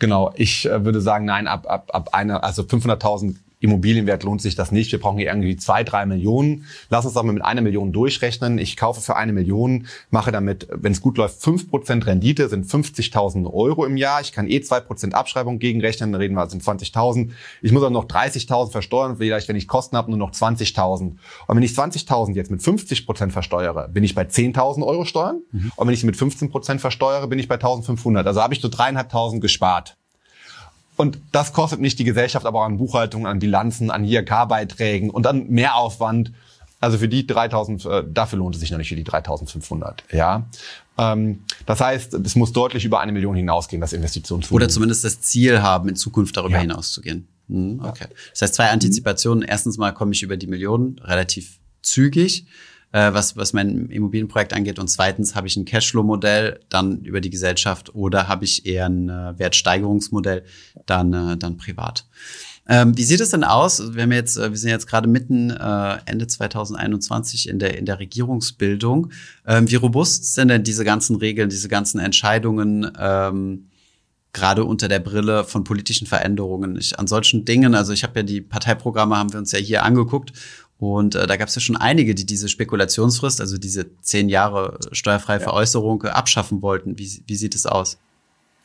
Genau, 0.00 0.32
ich 0.36 0.64
äh, 0.64 0.84
würde 0.84 1.00
sagen, 1.00 1.24
nein, 1.24 1.48
ab, 1.48 1.66
ab, 1.68 1.90
ab 1.92 2.14
einer, 2.14 2.44
also 2.44 2.62
500.000 2.62 3.34
Immobilienwert 3.60 4.22
lohnt 4.22 4.40
sich 4.40 4.54
das 4.54 4.70
nicht. 4.70 4.92
Wir 4.92 5.00
brauchen 5.00 5.18
hier 5.18 5.28
irgendwie 5.28 5.56
zwei, 5.56 5.82
drei 5.84 6.06
Millionen. 6.06 6.66
Lass 6.90 7.04
uns 7.04 7.14
doch 7.14 7.22
mal 7.22 7.32
mit 7.32 7.44
einer 7.44 7.60
Million 7.60 7.92
durchrechnen. 7.92 8.58
Ich 8.58 8.76
kaufe 8.76 9.00
für 9.00 9.16
eine 9.16 9.32
Million, 9.32 9.86
mache 10.10 10.30
damit, 10.30 10.68
wenn 10.70 10.92
es 10.92 11.00
gut 11.00 11.18
läuft, 11.18 11.42
fünf 11.42 11.68
Prozent 11.68 12.06
Rendite, 12.06 12.48
sind 12.48 12.66
50.000 12.66 13.52
Euro 13.52 13.84
im 13.84 13.96
Jahr. 13.96 14.20
Ich 14.20 14.32
kann 14.32 14.48
eh 14.48 14.60
zwei 14.60 14.80
Prozent 14.80 15.14
Abschreibung 15.14 15.58
gegenrechnen, 15.58 16.12
dann 16.12 16.20
reden 16.20 16.34
wir, 16.34 16.48
sind 16.48 16.62
20.000. 16.62 17.30
Ich 17.62 17.72
muss 17.72 17.82
auch 17.82 17.90
noch 17.90 18.06
30.000 18.06 18.70
versteuern, 18.70 19.16
vielleicht, 19.16 19.48
wenn 19.48 19.56
ich 19.56 19.66
Kosten 19.66 19.96
habe, 19.96 20.10
nur 20.10 20.18
noch 20.18 20.30
20.000. 20.30 21.00
Und 21.02 21.18
wenn 21.48 21.62
ich 21.62 21.72
20.000 21.72 22.34
jetzt 22.34 22.50
mit 22.50 22.62
50 22.62 23.06
Prozent 23.06 23.32
versteuere, 23.32 23.88
bin 23.88 24.04
ich 24.04 24.14
bei 24.14 24.22
10.000 24.22 24.86
Euro 24.86 25.04
Steuern. 25.04 25.42
Mhm. 25.50 25.72
Und 25.76 25.86
wenn 25.86 25.94
ich 25.94 26.00
sie 26.00 26.06
mit 26.06 26.16
15 26.16 26.50
Prozent 26.50 26.80
versteuere, 26.80 27.26
bin 27.26 27.38
ich 27.38 27.48
bei 27.48 27.56
1.500. 27.56 28.24
Also 28.24 28.42
habe 28.42 28.54
ich 28.54 28.60
so 28.60 28.68
dreieinhalbtausend 28.68 29.40
gespart. 29.40 29.96
Und 30.98 31.20
das 31.30 31.52
kostet 31.52 31.80
nicht 31.80 31.98
die 32.00 32.04
Gesellschaft, 32.04 32.44
aber 32.44 32.60
auch 32.60 32.64
an 32.64 32.76
Buchhaltung, 32.76 33.26
an 33.28 33.38
Bilanzen, 33.38 33.92
an 33.92 34.04
IHK-Beiträgen 34.04 35.10
und 35.10 35.28
an 35.28 35.46
Mehraufwand. 35.48 36.32
Also 36.80 36.98
für 36.98 37.08
die 37.08 37.24
3000, 37.24 37.84
äh, 37.84 38.04
dafür 38.12 38.40
lohnt 38.40 38.56
es 38.56 38.60
sich 38.60 38.72
noch 38.72 38.78
nicht 38.78 38.88
für 38.88 38.96
die 38.96 39.04
3500, 39.04 40.02
ja. 40.10 40.46
Ähm, 40.98 41.44
das 41.66 41.80
heißt, 41.80 42.14
es 42.14 42.34
muss 42.34 42.52
deutlich 42.52 42.84
über 42.84 42.98
eine 42.98 43.12
Million 43.12 43.36
hinausgehen, 43.36 43.80
das 43.80 43.92
Investitionsvolumen. 43.92 44.64
Oder 44.64 44.72
zumindest 44.72 45.04
das 45.04 45.20
Ziel 45.20 45.62
haben, 45.62 45.88
in 45.88 45.94
Zukunft 45.94 46.36
darüber 46.36 46.56
ja. 46.56 46.62
hinauszugehen. 46.62 47.28
Mhm, 47.46 47.80
okay. 47.84 48.06
Das 48.32 48.42
heißt, 48.42 48.54
zwei 48.54 48.70
Antizipationen. 48.70 49.44
Erstens 49.44 49.78
mal 49.78 49.92
komme 49.92 50.12
ich 50.12 50.22
über 50.24 50.36
die 50.36 50.48
Millionen 50.48 50.98
relativ 50.98 51.60
zügig 51.82 52.46
äh, 52.92 53.12
was, 53.12 53.36
was 53.36 53.52
mein 53.52 53.86
Immobilienprojekt 53.86 54.52
angeht. 54.52 54.78
Und 54.78 54.88
zweitens 54.88 55.34
habe 55.34 55.46
ich 55.46 55.56
ein 55.56 55.64
Cashflow-Modell 55.64 56.60
dann 56.68 57.00
über 57.02 57.20
die 57.20 57.30
Gesellschaft 57.30 57.94
oder 57.94 58.28
habe 58.28 58.44
ich 58.44 58.66
eher 58.66 58.86
ein 58.86 59.08
äh, 59.08 59.38
Wertsteigerungsmodell 59.38 60.44
dann, 60.86 61.12
äh, 61.12 61.36
dann 61.36 61.56
privat. 61.56 62.06
Ähm, 62.70 62.96
wie 62.96 63.02
sieht 63.02 63.20
es 63.20 63.30
denn 63.30 63.44
aus? 63.44 63.94
Wir, 63.94 64.02
haben 64.02 64.12
jetzt, 64.12 64.36
äh, 64.36 64.50
wir 64.50 64.58
sind 64.58 64.70
jetzt 64.70 64.86
gerade 64.86 65.08
mitten 65.08 65.50
äh, 65.50 65.98
Ende 66.04 66.26
2021 66.26 67.48
in 67.48 67.58
der, 67.58 67.78
in 67.78 67.86
der 67.86 67.98
Regierungsbildung. 67.98 69.10
Ähm, 69.46 69.70
wie 69.70 69.76
robust 69.76 70.34
sind 70.34 70.48
denn 70.48 70.64
diese 70.64 70.84
ganzen 70.84 71.16
Regeln, 71.16 71.48
diese 71.48 71.68
ganzen 71.68 71.98
Entscheidungen? 71.98 72.90
Ähm, 72.98 73.68
gerade 74.34 74.64
unter 74.64 74.88
der 74.88 74.98
Brille 74.98 75.44
von 75.44 75.64
politischen 75.64 76.06
Veränderungen. 76.06 76.76
Ich, 76.76 76.98
an 76.98 77.06
solchen 77.06 77.44
Dingen, 77.44 77.74
also 77.74 77.92
ich 77.92 78.02
habe 78.02 78.20
ja 78.20 78.22
die 78.22 78.40
Parteiprogramme, 78.40 79.16
haben 79.16 79.32
wir 79.32 79.38
uns 79.38 79.52
ja 79.52 79.58
hier 79.58 79.82
angeguckt 79.82 80.32
und 80.78 81.16
äh, 81.16 81.26
da 81.26 81.36
gab 81.36 81.48
es 81.48 81.54
ja 81.56 81.60
schon 81.60 81.76
einige, 81.76 82.14
die 82.14 82.24
diese 82.24 82.48
Spekulationsfrist, 82.48 83.40
also 83.40 83.58
diese 83.58 83.98
zehn 84.00 84.28
Jahre 84.28 84.78
steuerfreie 84.92 85.38
ja. 85.38 85.44
Veräußerung, 85.44 86.04
äh, 86.04 86.08
abschaffen 86.08 86.62
wollten. 86.62 86.98
Wie, 86.98 87.22
wie 87.26 87.36
sieht 87.36 87.56
es 87.56 87.66
aus? 87.66 87.98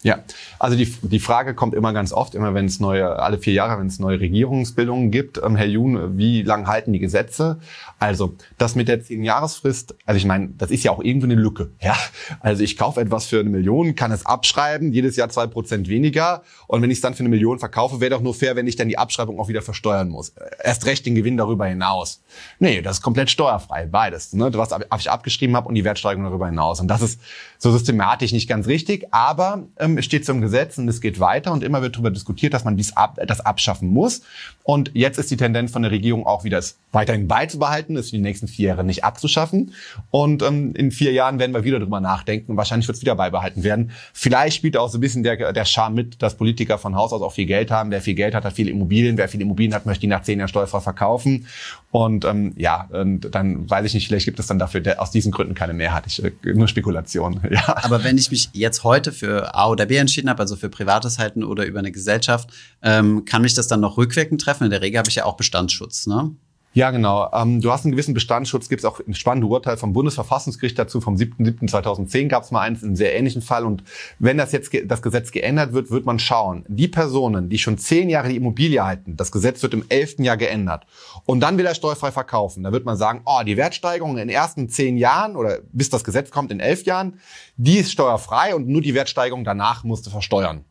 Ja, 0.03 0.19
also 0.59 0.75
die, 0.75 0.85
die 1.01 1.19
Frage 1.19 1.53
kommt 1.53 1.73
immer 1.73 1.93
ganz 1.93 2.11
oft, 2.11 2.35
immer 2.35 2.53
wenn 2.53 2.65
es 2.65 2.79
neue, 2.79 3.19
alle 3.19 3.37
vier 3.37 3.53
Jahre, 3.53 3.79
wenn 3.79 3.87
es 3.87 3.99
neue 3.99 4.19
Regierungsbildungen 4.19 5.11
gibt, 5.11 5.41
ähm, 5.43 5.55
Herr 5.55 5.65
Jun, 5.65 6.17
wie 6.17 6.43
lang 6.43 6.67
halten 6.67 6.91
die 6.91 6.99
Gesetze? 6.99 7.59
Also 7.99 8.35
das 8.57 8.75
mit 8.75 8.89
der 8.89 9.01
zehn 9.01 9.23
Jahresfrist, 9.23 9.95
also 10.05 10.17
ich 10.17 10.25
meine, 10.25 10.49
das 10.57 10.71
ist 10.71 10.83
ja 10.83 10.91
auch 10.91 11.01
irgendwie 11.01 11.27
eine 11.27 11.35
Lücke. 11.35 11.71
Ja, 11.81 11.95
also 12.41 12.63
ich 12.63 12.77
kaufe 12.77 12.99
etwas 12.99 13.27
für 13.27 13.39
eine 13.39 13.49
Million, 13.49 13.95
kann 13.95 14.11
es 14.11 14.25
abschreiben, 14.25 14.91
jedes 14.91 15.15
Jahr 15.15 15.29
zwei 15.29 15.47
Prozent 15.47 15.87
weniger, 15.87 16.43
und 16.67 16.81
wenn 16.81 16.89
ich 16.89 16.97
es 16.97 17.01
dann 17.01 17.13
für 17.13 17.19
eine 17.19 17.29
Million 17.29 17.59
verkaufe, 17.59 18.01
wäre 18.01 18.11
doch 18.11 18.21
nur 18.21 18.33
fair, 18.33 18.55
wenn 18.55 18.67
ich 18.67 18.75
dann 18.75 18.89
die 18.89 18.97
Abschreibung 18.97 19.39
auch 19.39 19.47
wieder 19.47 19.61
versteuern 19.61 20.09
muss. 20.09 20.33
Erst 20.63 20.85
recht 20.85 21.05
den 21.05 21.15
Gewinn 21.15 21.37
darüber 21.37 21.65
hinaus. 21.65 22.21
Nee, 22.59 22.81
das 22.81 22.97
ist 22.97 23.01
komplett 23.03 23.29
steuerfrei, 23.29 23.85
beides. 23.85 24.33
Ne? 24.33 24.51
Was 24.53 25.01
ich 25.01 25.11
abgeschrieben 25.11 25.55
habe 25.55 25.67
und 25.69 25.75
die 25.75 25.83
Wertsteigerung 25.83 26.25
darüber 26.25 26.47
hinaus. 26.47 26.79
Und 26.79 26.87
das 26.87 27.01
ist 27.01 27.21
so 27.59 27.71
systematisch 27.71 28.31
nicht 28.31 28.49
ganz 28.49 28.67
richtig, 28.67 29.05
aber 29.11 29.67
ähm, 29.77 29.92
es 29.97 30.05
steht 30.05 30.25
zum 30.25 30.41
Gesetz 30.41 30.77
und 30.77 30.87
es 30.87 31.01
geht 31.01 31.19
weiter 31.19 31.51
und 31.51 31.63
immer 31.63 31.81
wird 31.81 31.95
darüber 31.95 32.11
diskutiert, 32.11 32.53
dass 32.53 32.63
man 32.63 32.77
dies 32.77 32.95
ab, 32.95 33.17
das 33.27 33.41
abschaffen 33.41 33.89
muss. 33.89 34.21
Und 34.63 34.91
jetzt 34.93 35.17
ist 35.17 35.29
die 35.29 35.37
Tendenz 35.37 35.71
von 35.71 35.81
der 35.81 35.91
Regierung 35.91 36.25
auch 36.25 36.43
wieder, 36.43 36.57
es 36.57 36.77
weiterhin 36.91 37.27
beizubehalten, 37.27 37.97
es 37.97 38.11
für 38.11 38.17
die 38.17 38.21
nächsten 38.21 38.47
vier 38.47 38.69
Jahre 38.69 38.83
nicht 38.83 39.03
abzuschaffen. 39.03 39.73
Und 40.09 40.41
ähm, 40.41 40.73
in 40.75 40.91
vier 40.91 41.11
Jahren 41.11 41.39
werden 41.39 41.53
wir 41.53 41.63
wieder 41.63 41.79
drüber 41.79 41.99
nachdenken 41.99 42.51
und 42.51 42.57
wahrscheinlich 42.57 42.87
wird 42.87 42.95
es 42.95 43.01
wieder 43.01 43.15
beibehalten 43.15 43.63
werden. 43.63 43.91
Vielleicht 44.13 44.57
spielt 44.57 44.77
auch 44.77 44.89
so 44.89 44.97
ein 44.97 45.01
bisschen 45.01 45.23
der, 45.23 45.51
der 45.51 45.65
Charme 45.65 45.95
mit, 45.95 46.21
dass 46.21 46.35
Politiker 46.37 46.77
von 46.77 46.95
Haus 46.95 47.11
aus 47.11 47.21
auch 47.21 47.33
viel 47.33 47.45
Geld 47.45 47.71
haben. 47.71 47.91
Wer 47.91 48.01
viel 48.01 48.13
Geld 48.13 48.35
hat, 48.35 48.45
hat 48.45 48.53
viele 48.53 48.71
Immobilien. 48.71 49.17
Wer 49.17 49.27
viele 49.27 49.43
Immobilien 49.43 49.73
hat, 49.73 49.85
möchte 49.85 50.01
die 50.01 50.07
nach 50.07 50.21
zehn 50.21 50.39
Jahren 50.39 50.49
steuerfrei 50.49 50.79
verkaufen. 50.79 51.47
Und 51.91 52.25
ähm, 52.25 52.53
ja, 52.57 52.87
und 52.91 53.35
dann 53.35 53.69
weiß 53.69 53.85
ich 53.85 53.93
nicht, 53.93 54.07
vielleicht 54.07 54.25
gibt 54.25 54.39
es 54.39 54.47
dann 54.47 54.57
dafür 54.57 54.81
der, 54.81 55.01
aus 55.01 55.11
diesen 55.11 55.31
Gründen 55.31 55.53
keine 55.53 55.73
Mehrheit. 55.73 56.05
Ich, 56.07 56.23
äh, 56.23 56.31
nur 56.43 56.67
Spekulation. 56.67 57.41
Ja. 57.53 57.83
Aber 57.83 58.03
wenn 58.03 58.17
ich 58.17 58.31
mich 58.31 58.49
jetzt 58.53 58.83
heute 58.83 59.11
für 59.11 59.53
A 59.53 59.67
oder 59.67 59.82
B 59.85 59.97
entschieden 59.97 60.29
habe, 60.29 60.41
also 60.41 60.55
für 60.55 60.69
privates 60.69 61.19
Halten 61.19 61.43
oder 61.43 61.65
über 61.65 61.79
eine 61.79 61.91
Gesellschaft, 61.91 62.49
ähm, 62.81 63.25
kann 63.25 63.41
mich 63.41 63.53
das 63.53 63.67
dann 63.67 63.79
noch 63.79 63.97
rückwirkend 63.97 64.41
treffen? 64.41 64.65
In 64.65 64.69
der 64.69 64.81
Regel 64.81 64.99
habe 64.99 65.09
ich 65.09 65.15
ja 65.15 65.25
auch 65.25 65.37
Bestandsschutz, 65.37 66.07
ne? 66.07 66.35
Ja, 66.75 66.89
genau. 66.89 67.29
Ähm, 67.31 67.61
du 67.61 67.71
hast 67.71 67.85
einen 67.85 67.91
gewissen 67.91 68.15
Bestandsschutz, 68.15 68.67
gibt 68.67 68.79
es 68.79 68.85
auch 68.85 68.99
ein 68.99 69.13
spannendes 69.13 69.51
Urteil 69.51 69.77
vom 69.77 69.93
Bundesverfassungsgericht 69.93 70.77
dazu, 70.77 71.01
vom 71.01 71.15
7.7.2010 71.15 72.29
gab 72.29 72.43
es 72.43 72.49
mal 72.51 72.61
eins, 72.61 72.83
einen 72.83 72.95
sehr 72.95 73.15
ähnlichen 73.15 73.43
Fall. 73.43 73.63
Und 73.63 73.83
wenn 74.17 74.37
das 74.37 74.51
jetzt 74.51 74.71
das 74.85 75.03
Gesetz 75.03 75.31
geändert 75.31 75.73
wird, 75.73 75.91
wird 75.91 76.05
man 76.05 76.17
schauen, 76.17 76.65
die 76.67 76.87
Personen, 76.87 77.47
die 77.49 77.59
schon 77.59 77.77
zehn 77.77 78.09
Jahre 78.09 78.29
die 78.29 78.37
Immobilie 78.37 78.83
halten, 78.83 79.15
das 79.15 79.31
Gesetz 79.31 79.61
wird 79.61 79.75
im 79.75 79.85
elften 79.89 80.23
Jahr 80.23 80.37
geändert 80.37 80.87
und 81.25 81.41
dann 81.41 81.59
wieder 81.59 81.75
steuerfrei 81.75 82.11
verkaufen, 82.11 82.63
da 82.63 82.71
wird 82.71 82.85
man 82.85 82.97
sagen, 82.97 83.21
oh, 83.25 83.43
die 83.45 83.55
Wertsteigerung 83.55 84.11
in 84.11 84.17
den 84.17 84.29
ersten 84.29 84.67
zehn 84.67 84.97
Jahren 84.97 85.35
oder 85.35 85.59
bis 85.71 85.91
das 85.91 86.03
Gesetz 86.03 86.31
kommt 86.31 86.51
in 86.51 86.59
elf 86.59 86.85
Jahren, 86.85 87.19
die 87.55 87.77
ist 87.77 87.91
steuerfrei 87.91 88.55
und 88.55 88.67
nur 88.67 88.81
die 88.81 88.95
Wertsteigerung 88.95 89.43
danach 89.43 89.83
musste 89.83 90.09
versteuern. 90.09 90.65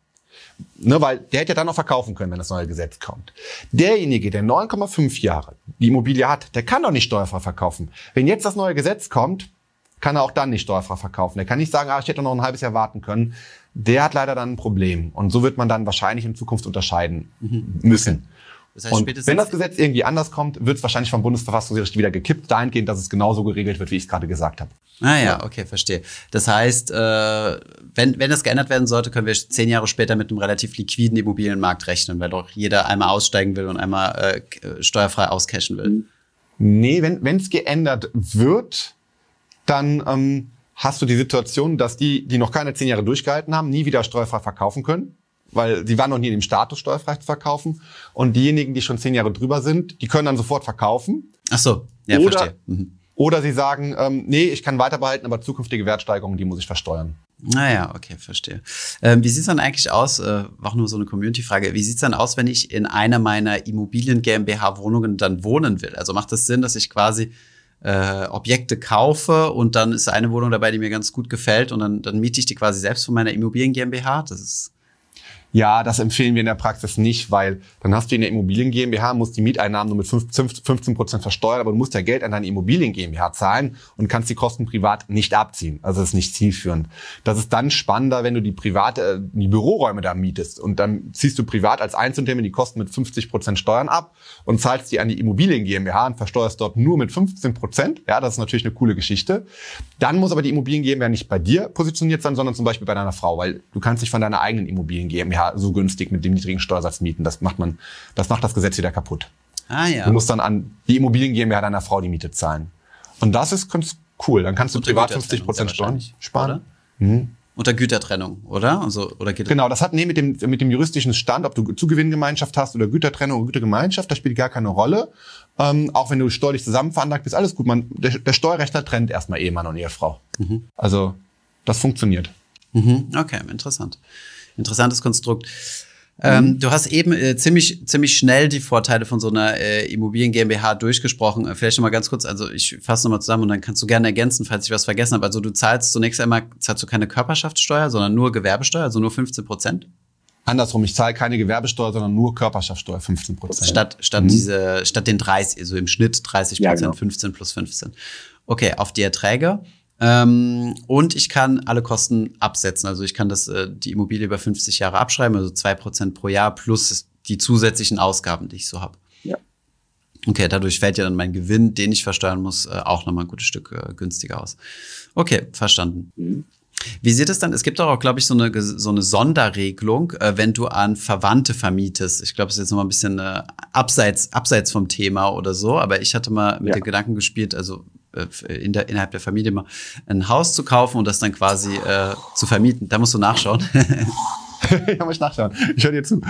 Ne, 0.76 1.00
weil 1.00 1.18
der 1.18 1.40
hätte 1.40 1.50
ja 1.50 1.54
dann 1.54 1.66
noch 1.66 1.74
verkaufen 1.74 2.14
können, 2.14 2.32
wenn 2.32 2.38
das 2.38 2.50
neue 2.50 2.66
Gesetz 2.66 2.98
kommt. 2.98 3.32
Derjenige, 3.70 4.30
der 4.30 4.42
9,5 4.42 5.20
Jahre 5.20 5.54
die 5.78 5.88
Immobilie 5.88 6.28
hat, 6.28 6.54
der 6.54 6.64
kann 6.64 6.82
doch 6.82 6.90
nicht 6.90 7.04
steuerfrei 7.04 7.40
verkaufen. 7.40 7.90
Wenn 8.14 8.26
jetzt 8.26 8.44
das 8.44 8.56
neue 8.56 8.74
Gesetz 8.74 9.08
kommt, 9.08 9.48
kann 10.00 10.16
er 10.16 10.22
auch 10.22 10.32
dann 10.32 10.50
nicht 10.50 10.62
steuerfrei 10.62 10.96
verkaufen. 10.96 11.38
Der 11.38 11.46
kann 11.46 11.58
nicht 11.58 11.72
sagen, 11.72 11.88
ah, 11.90 12.00
ich 12.00 12.08
hätte 12.08 12.22
noch 12.22 12.32
ein 12.32 12.42
halbes 12.42 12.60
Jahr 12.60 12.74
warten 12.74 13.00
können. 13.00 13.34
Der 13.74 14.02
hat 14.02 14.14
leider 14.14 14.34
dann 14.34 14.52
ein 14.52 14.56
Problem. 14.56 15.10
Und 15.14 15.30
so 15.30 15.42
wird 15.42 15.56
man 15.56 15.68
dann 15.68 15.86
wahrscheinlich 15.86 16.24
in 16.24 16.34
Zukunft 16.34 16.66
unterscheiden 16.66 17.30
mhm. 17.40 17.78
müssen. 17.82 18.14
Okay. 18.14 18.26
Das 18.74 18.86
heißt, 18.86 18.94
und 18.94 19.26
wenn 19.26 19.36
das 19.36 19.50
Gesetz 19.50 19.78
irgendwie 19.78 20.02
anders 20.02 20.30
kommt, 20.30 20.64
wird 20.64 20.78
es 20.78 20.82
wahrscheinlich 20.82 21.10
vom 21.10 21.22
Bundesverfassungsgericht 21.22 21.96
wieder 21.96 22.10
gekippt, 22.10 22.50
dahingehend, 22.50 22.88
dass 22.88 22.98
es 22.98 23.10
genauso 23.10 23.44
geregelt 23.44 23.78
wird, 23.78 23.90
wie 23.90 23.96
ich 23.96 24.04
es 24.04 24.08
gerade 24.08 24.26
gesagt 24.26 24.62
habe. 24.62 24.70
Ah 25.02 25.18
ja, 25.18 25.44
okay, 25.44 25.66
verstehe. 25.66 26.02
Das 26.30 26.48
heißt, 26.48 26.90
äh, 26.90 26.94
wenn, 26.94 28.18
wenn 28.18 28.30
das 28.30 28.42
geändert 28.42 28.70
werden 28.70 28.86
sollte, 28.86 29.10
können 29.10 29.26
wir 29.26 29.34
zehn 29.34 29.68
Jahre 29.68 29.86
später 29.86 30.16
mit 30.16 30.30
einem 30.30 30.38
relativ 30.38 30.76
liquiden 30.78 31.18
Immobilienmarkt 31.18 31.86
rechnen, 31.86 32.18
weil 32.18 32.30
doch 32.30 32.48
jeder 32.50 32.86
einmal 32.86 33.08
aussteigen 33.08 33.56
will 33.56 33.66
und 33.66 33.76
einmal 33.76 34.42
äh, 34.62 34.82
steuerfrei 34.82 35.26
auscashen 35.26 35.76
will. 35.76 36.04
Nee, 36.58 37.02
wenn 37.02 37.36
es 37.36 37.50
geändert 37.50 38.10
wird, 38.14 38.94
dann 39.66 40.02
ähm, 40.06 40.50
hast 40.76 41.02
du 41.02 41.06
die 41.06 41.16
Situation, 41.16 41.76
dass 41.76 41.96
die, 41.96 42.26
die 42.26 42.38
noch 42.38 42.52
keine 42.52 42.72
zehn 42.72 42.88
Jahre 42.88 43.04
durchgehalten 43.04 43.54
haben, 43.54 43.68
nie 43.68 43.84
wieder 43.84 44.04
steuerfrei 44.04 44.38
verkaufen 44.38 44.82
können 44.82 45.16
weil 45.52 45.86
sie 45.86 45.96
waren 45.98 46.10
noch 46.10 46.18
nie 46.18 46.28
in 46.28 46.34
dem 46.34 46.42
Status, 46.42 46.78
steuerfrei 46.78 47.16
zu 47.16 47.26
verkaufen. 47.26 47.80
Und 48.12 48.34
diejenigen, 48.34 48.74
die 48.74 48.82
schon 48.82 48.98
zehn 48.98 49.14
Jahre 49.14 49.32
drüber 49.32 49.62
sind, 49.62 50.00
die 50.02 50.08
können 50.08 50.26
dann 50.26 50.36
sofort 50.36 50.64
verkaufen. 50.64 51.32
Ach 51.50 51.58
so, 51.58 51.86
ja, 52.06 52.18
oder, 52.18 52.38
verstehe. 52.38 52.58
Mhm. 52.66 52.98
Oder 53.14 53.42
sie 53.42 53.52
sagen, 53.52 53.94
ähm, 53.98 54.24
nee, 54.26 54.44
ich 54.44 54.62
kann 54.62 54.78
weiter 54.78 54.98
behalten, 54.98 55.26
aber 55.26 55.40
zukünftige 55.40 55.86
Wertsteigerungen, 55.86 56.38
die 56.38 56.44
muss 56.44 56.58
ich 56.58 56.66
versteuern. 56.66 57.16
Naja, 57.44 57.92
okay, 57.94 58.16
verstehe. 58.18 58.62
Ähm, 59.02 59.24
wie 59.24 59.28
sieht's 59.28 59.46
dann 59.46 59.58
eigentlich 59.58 59.90
aus, 59.90 60.20
äh, 60.20 60.44
auch 60.62 60.74
nur 60.74 60.86
so 60.88 60.96
eine 60.96 61.06
Community-Frage, 61.06 61.74
wie 61.74 61.82
sieht's 61.82 62.00
dann 62.00 62.14
aus, 62.14 62.36
wenn 62.36 62.46
ich 62.46 62.70
in 62.70 62.86
einer 62.86 63.18
meiner 63.18 63.66
Immobilien-GmbH-Wohnungen 63.66 65.16
dann 65.16 65.42
wohnen 65.42 65.82
will? 65.82 65.96
Also 65.96 66.12
macht 66.12 66.30
das 66.30 66.46
Sinn, 66.46 66.62
dass 66.62 66.76
ich 66.76 66.88
quasi 66.88 67.32
äh, 67.82 68.26
Objekte 68.26 68.78
kaufe 68.78 69.52
und 69.52 69.74
dann 69.74 69.92
ist 69.92 70.08
eine 70.08 70.30
Wohnung 70.30 70.52
dabei, 70.52 70.70
die 70.70 70.78
mir 70.78 70.90
ganz 70.90 71.12
gut 71.12 71.28
gefällt 71.28 71.72
und 71.72 71.80
dann, 71.80 72.00
dann 72.00 72.20
miete 72.20 72.38
ich 72.38 72.46
die 72.46 72.54
quasi 72.54 72.78
selbst 72.78 73.04
von 73.04 73.14
meiner 73.14 73.32
Immobilien-GmbH? 73.32 74.22
Das 74.22 74.40
ist 74.40 74.72
ja, 75.52 75.82
das 75.82 75.98
empfehlen 75.98 76.34
wir 76.34 76.40
in 76.40 76.46
der 76.46 76.54
Praxis 76.54 76.96
nicht, 76.96 77.30
weil 77.30 77.60
dann 77.80 77.94
hast 77.94 78.10
du 78.10 78.14
in 78.14 78.22
der 78.22 78.30
Immobilien 78.30 78.70
GmbH, 78.70 79.12
musst 79.12 79.36
die 79.36 79.42
Mieteinnahmen 79.42 79.94
nur 79.94 79.98
mit 79.98 80.06
15 80.06 80.94
Prozent 80.94 81.22
versteuern, 81.22 81.60
aber 81.60 81.72
du 81.72 81.76
musst 81.76 81.92
ja 81.92 82.00
Geld 82.00 82.24
an 82.24 82.30
deine 82.30 82.46
Immobilien 82.46 82.94
GmbH 82.94 83.32
zahlen 83.32 83.76
und 83.98 84.08
kannst 84.08 84.30
die 84.30 84.34
Kosten 84.34 84.64
privat 84.64 85.10
nicht 85.10 85.34
abziehen. 85.34 85.78
Also 85.82 86.00
das 86.00 86.10
ist 86.10 86.14
nicht 86.14 86.34
zielführend. 86.34 86.88
Das 87.22 87.38
ist 87.38 87.52
dann 87.52 87.70
spannender, 87.70 88.24
wenn 88.24 88.32
du 88.32 88.40
die 88.40 88.52
private, 88.52 89.02
äh, 89.02 89.18
die 89.20 89.48
Büroräume 89.48 90.00
da 90.00 90.14
mietest 90.14 90.58
und 90.58 90.76
dann 90.80 91.12
ziehst 91.12 91.38
du 91.38 91.44
privat 91.44 91.82
als 91.82 91.94
Einzelunternehmen 91.94 92.44
die 92.44 92.50
Kosten 92.50 92.78
mit 92.78 92.88
50 92.88 93.30
Prozent 93.30 93.58
Steuern 93.58 93.90
ab 93.90 94.14
und 94.44 94.58
zahlst 94.58 94.90
die 94.90 95.00
an 95.00 95.08
die 95.08 95.20
Immobilien 95.20 95.64
GmbH 95.64 96.06
und 96.06 96.16
versteuerst 96.16 96.62
dort 96.62 96.78
nur 96.78 96.96
mit 96.96 97.12
15 97.12 97.52
Prozent. 97.52 98.02
Ja, 98.08 98.20
das 98.20 98.34
ist 98.34 98.38
natürlich 98.38 98.64
eine 98.64 98.72
coole 98.72 98.94
Geschichte. 98.94 99.44
Dann 99.98 100.16
muss 100.16 100.32
aber 100.32 100.40
die 100.40 100.48
Immobilien 100.48 100.82
GmbH 100.82 101.10
nicht 101.10 101.28
bei 101.28 101.38
dir 101.38 101.68
positioniert 101.68 102.22
sein, 102.22 102.36
sondern 102.36 102.54
zum 102.54 102.64
Beispiel 102.64 102.86
bei 102.86 102.94
deiner 102.94 103.12
Frau, 103.12 103.36
weil 103.36 103.62
du 103.72 103.80
kannst 103.80 104.02
dich 104.02 104.10
von 104.10 104.22
deiner 104.22 104.40
eigenen 104.40 104.66
Immobilien 104.66 105.08
GmbH 105.08 105.41
ja 105.50 105.58
so 105.58 105.72
günstig 105.72 106.12
mit 106.12 106.24
dem 106.24 106.34
niedrigen 106.34 106.60
Steuersatz 106.60 107.00
mieten. 107.00 107.24
Das 107.24 107.40
macht 107.40 107.58
man, 107.58 107.78
das 108.14 108.28
macht 108.28 108.44
das 108.44 108.54
Gesetz 108.54 108.78
wieder 108.78 108.90
kaputt. 108.90 109.28
Ah, 109.68 109.86
ja. 109.86 110.04
Du 110.04 110.12
musst 110.12 110.28
dann 110.28 110.40
an 110.40 110.76
die 110.86 110.96
Immobilien 110.96 111.32
GmbH 111.34 111.60
deiner 111.60 111.80
Frau 111.80 112.00
die 112.00 112.08
Miete 112.08 112.30
zahlen. 112.30 112.70
Und 113.20 113.32
das 113.32 113.52
ist 113.52 113.70
ganz 113.70 113.96
cool. 114.26 114.42
Dann 114.42 114.54
kannst 114.54 114.74
du 114.74 114.80
privat 114.80 115.12
50 115.12 115.44
Prozent 115.44 115.70
Steuern 115.70 116.02
sparen. 116.18 116.62
Mhm. 116.98 117.30
Unter 117.54 117.74
Gütertrennung, 117.74 118.40
oder? 118.46 118.80
Also, 118.80 119.12
oder 119.18 119.34
geht 119.34 119.46
genau, 119.46 119.68
das 119.68 119.82
hat 119.82 119.92
nee 119.92 120.06
mit 120.06 120.16
dem, 120.16 120.38
mit 120.46 120.62
dem 120.62 120.70
juristischen 120.70 121.12
Stand, 121.12 121.44
ob 121.44 121.54
du 121.54 121.72
Zugewinngemeinschaft 121.72 122.56
hast 122.56 122.74
oder 122.74 122.86
Gütertrennung 122.86 123.40
oder 123.40 123.46
Gütergemeinschaft, 123.46 124.10
das 124.10 124.16
spielt 124.16 124.36
gar 124.36 124.48
keine 124.48 124.68
Rolle. 124.68 125.12
Ähm, 125.58 125.90
auch 125.92 126.10
wenn 126.10 126.18
du 126.18 126.30
steuerlich 126.30 126.64
zusammen 126.64 126.92
veranlagt 126.92 127.24
bist, 127.24 127.36
alles 127.36 127.54
gut. 127.54 127.66
Man, 127.66 127.90
der, 127.90 128.18
der 128.18 128.32
Steuerrechtler 128.32 128.86
trennt 128.86 129.10
erstmal 129.10 129.38
Ehemann 129.38 129.66
und 129.66 129.76
Ehefrau. 129.76 130.18
Mhm. 130.38 130.64
Also, 130.76 131.14
das 131.66 131.78
funktioniert. 131.78 132.30
Mhm. 132.72 133.08
Okay, 133.14 133.40
interessant. 133.50 133.98
Interessantes 134.56 135.02
Konstrukt. 135.02 135.46
Ähm, 136.20 136.44
mhm. 136.44 136.58
du 136.60 136.70
hast 136.70 136.86
eben 136.86 137.12
äh, 137.12 137.36
ziemlich, 137.36 137.86
ziemlich 137.86 138.16
schnell 138.16 138.48
die 138.48 138.60
Vorteile 138.60 139.06
von 139.06 139.18
so 139.18 139.28
einer 139.28 139.56
äh, 139.56 139.86
Immobilien 139.86 140.30
GmbH 140.30 140.74
durchgesprochen. 140.74 141.48
Äh, 141.48 141.54
vielleicht 141.54 141.78
noch 141.78 141.82
mal 141.82 141.90
ganz 141.90 142.10
kurz, 142.10 142.24
also 142.24 142.50
ich 142.50 142.78
fasse 142.80 143.08
noch 143.08 143.16
mal 143.16 143.20
zusammen 143.20 143.44
und 143.44 143.48
dann 143.48 143.60
kannst 143.60 143.82
du 143.82 143.86
gerne 143.86 144.08
ergänzen, 144.08 144.44
falls 144.44 144.66
ich 144.66 144.70
was 144.70 144.84
vergessen 144.84 145.14
habe. 145.14 145.26
Also 145.26 145.40
du 145.40 145.50
zahlst 145.50 145.92
zunächst 145.92 146.20
einmal 146.20 146.44
zahlst 146.58 146.82
du 146.82 146.86
keine 146.86 147.08
Körperschaftssteuer, 147.08 147.90
sondern 147.90 148.14
nur 148.14 148.30
Gewerbesteuer, 148.30 148.84
also 148.84 149.00
nur 149.00 149.10
15 149.10 149.44
Prozent? 149.44 149.88
Andersrum, 150.44 150.84
ich 150.84 150.94
zahle 150.94 151.14
keine 151.14 151.38
Gewerbesteuer, 151.38 151.92
sondern 151.92 152.14
nur 152.14 152.34
Körperschaftsteuer, 152.34 153.00
15 153.00 153.36
Prozent. 153.36 153.68
Statt, 153.68 153.96
statt, 154.00 154.24
mhm. 154.24 154.28
diese, 154.28 154.84
statt 154.84 155.06
den 155.06 155.18
30, 155.18 155.60
also 155.60 155.76
im 155.76 155.86
Schnitt 155.86 156.20
30 156.22 156.58
Prozent, 156.58 156.80
ja, 156.80 156.86
genau. 156.86 156.92
15 156.92 157.32
plus 157.32 157.52
15. 157.52 157.92
Okay, 158.46 158.74
auf 158.76 158.92
die 158.92 159.02
Erträge. 159.02 159.60
Ähm, 160.04 160.74
und 160.88 161.14
ich 161.14 161.28
kann 161.28 161.60
alle 161.60 161.80
Kosten 161.80 162.34
absetzen. 162.40 162.88
Also 162.88 163.04
ich 163.04 163.14
kann 163.14 163.28
das, 163.28 163.46
äh, 163.46 163.68
die 163.70 163.92
Immobilie 163.92 164.26
über 164.26 164.36
50 164.36 164.80
Jahre 164.80 164.98
abschreiben, 164.98 165.36
also 165.38 165.50
2 165.50 165.76
Prozent 165.76 166.14
pro 166.14 166.26
Jahr 166.26 166.52
plus 166.52 167.06
die 167.28 167.38
zusätzlichen 167.38 168.00
Ausgaben, 168.00 168.48
die 168.48 168.56
ich 168.56 168.68
so 168.68 168.80
habe. 168.80 168.98
Ja. 169.22 169.36
Okay, 170.26 170.48
dadurch 170.48 170.80
fällt 170.80 170.98
ja 170.98 171.04
dann 171.04 171.14
mein 171.14 171.32
Gewinn, 171.32 171.74
den 171.74 171.92
ich 171.92 172.02
versteuern 172.02 172.42
muss, 172.42 172.66
äh, 172.66 172.70
auch 172.84 173.06
nochmal 173.06 173.26
ein 173.26 173.28
gutes 173.28 173.46
Stück 173.46 173.70
äh, 173.70 173.94
günstiger 173.94 174.42
aus. 174.42 174.56
Okay, 175.14 175.46
verstanden. 175.52 176.10
Mhm. 176.16 176.44
Wie 177.00 177.12
sieht 177.12 177.28
es 177.28 177.38
dann? 177.38 177.52
Es 177.52 177.62
gibt 177.62 177.78
doch 177.78 177.86
auch, 177.86 178.00
glaube 178.00 178.18
ich, 178.18 178.26
so 178.26 178.34
eine, 178.34 178.50
so 178.60 178.90
eine 178.90 179.02
Sonderregelung, 179.02 180.14
äh, 180.18 180.36
wenn 180.36 180.52
du 180.52 180.66
an 180.66 180.96
Verwandte 180.96 181.54
vermietest. 181.54 182.24
Ich 182.24 182.34
glaube, 182.34 182.48
es 182.48 182.56
ist 182.56 182.62
jetzt 182.62 182.70
noch 182.72 182.78
mal 182.78 182.84
ein 182.84 182.88
bisschen 182.88 183.20
äh, 183.20 183.44
abseits, 183.72 184.32
abseits 184.32 184.72
vom 184.72 184.88
Thema 184.88 185.28
oder 185.28 185.54
so, 185.54 185.78
aber 185.78 186.02
ich 186.02 186.16
hatte 186.16 186.32
mal 186.32 186.58
mit 186.58 186.70
ja. 186.70 186.80
den 186.80 186.82
Gedanken 186.82 187.14
gespielt, 187.14 187.54
also 187.54 187.84
in 188.48 188.72
der, 188.72 188.88
innerhalb 188.88 189.10
der 189.10 189.20
Familie 189.20 189.52
mal 189.52 189.64
ein 190.06 190.28
Haus 190.28 190.54
zu 190.54 190.64
kaufen 190.64 190.98
und 190.98 191.06
das 191.06 191.18
dann 191.18 191.32
quasi 191.32 191.74
äh, 191.76 192.14
zu 192.34 192.46
vermieten. 192.46 192.88
Da 192.88 192.98
musst 192.98 193.14
du 193.14 193.18
nachschauen. 193.18 193.62
ja, 194.86 195.04
muss 195.04 195.16
ich 195.16 195.20
nachschauen. 195.20 195.52
Ich 195.76 195.84
höre 195.84 195.92
dir 195.92 196.02
zu. 196.02 196.20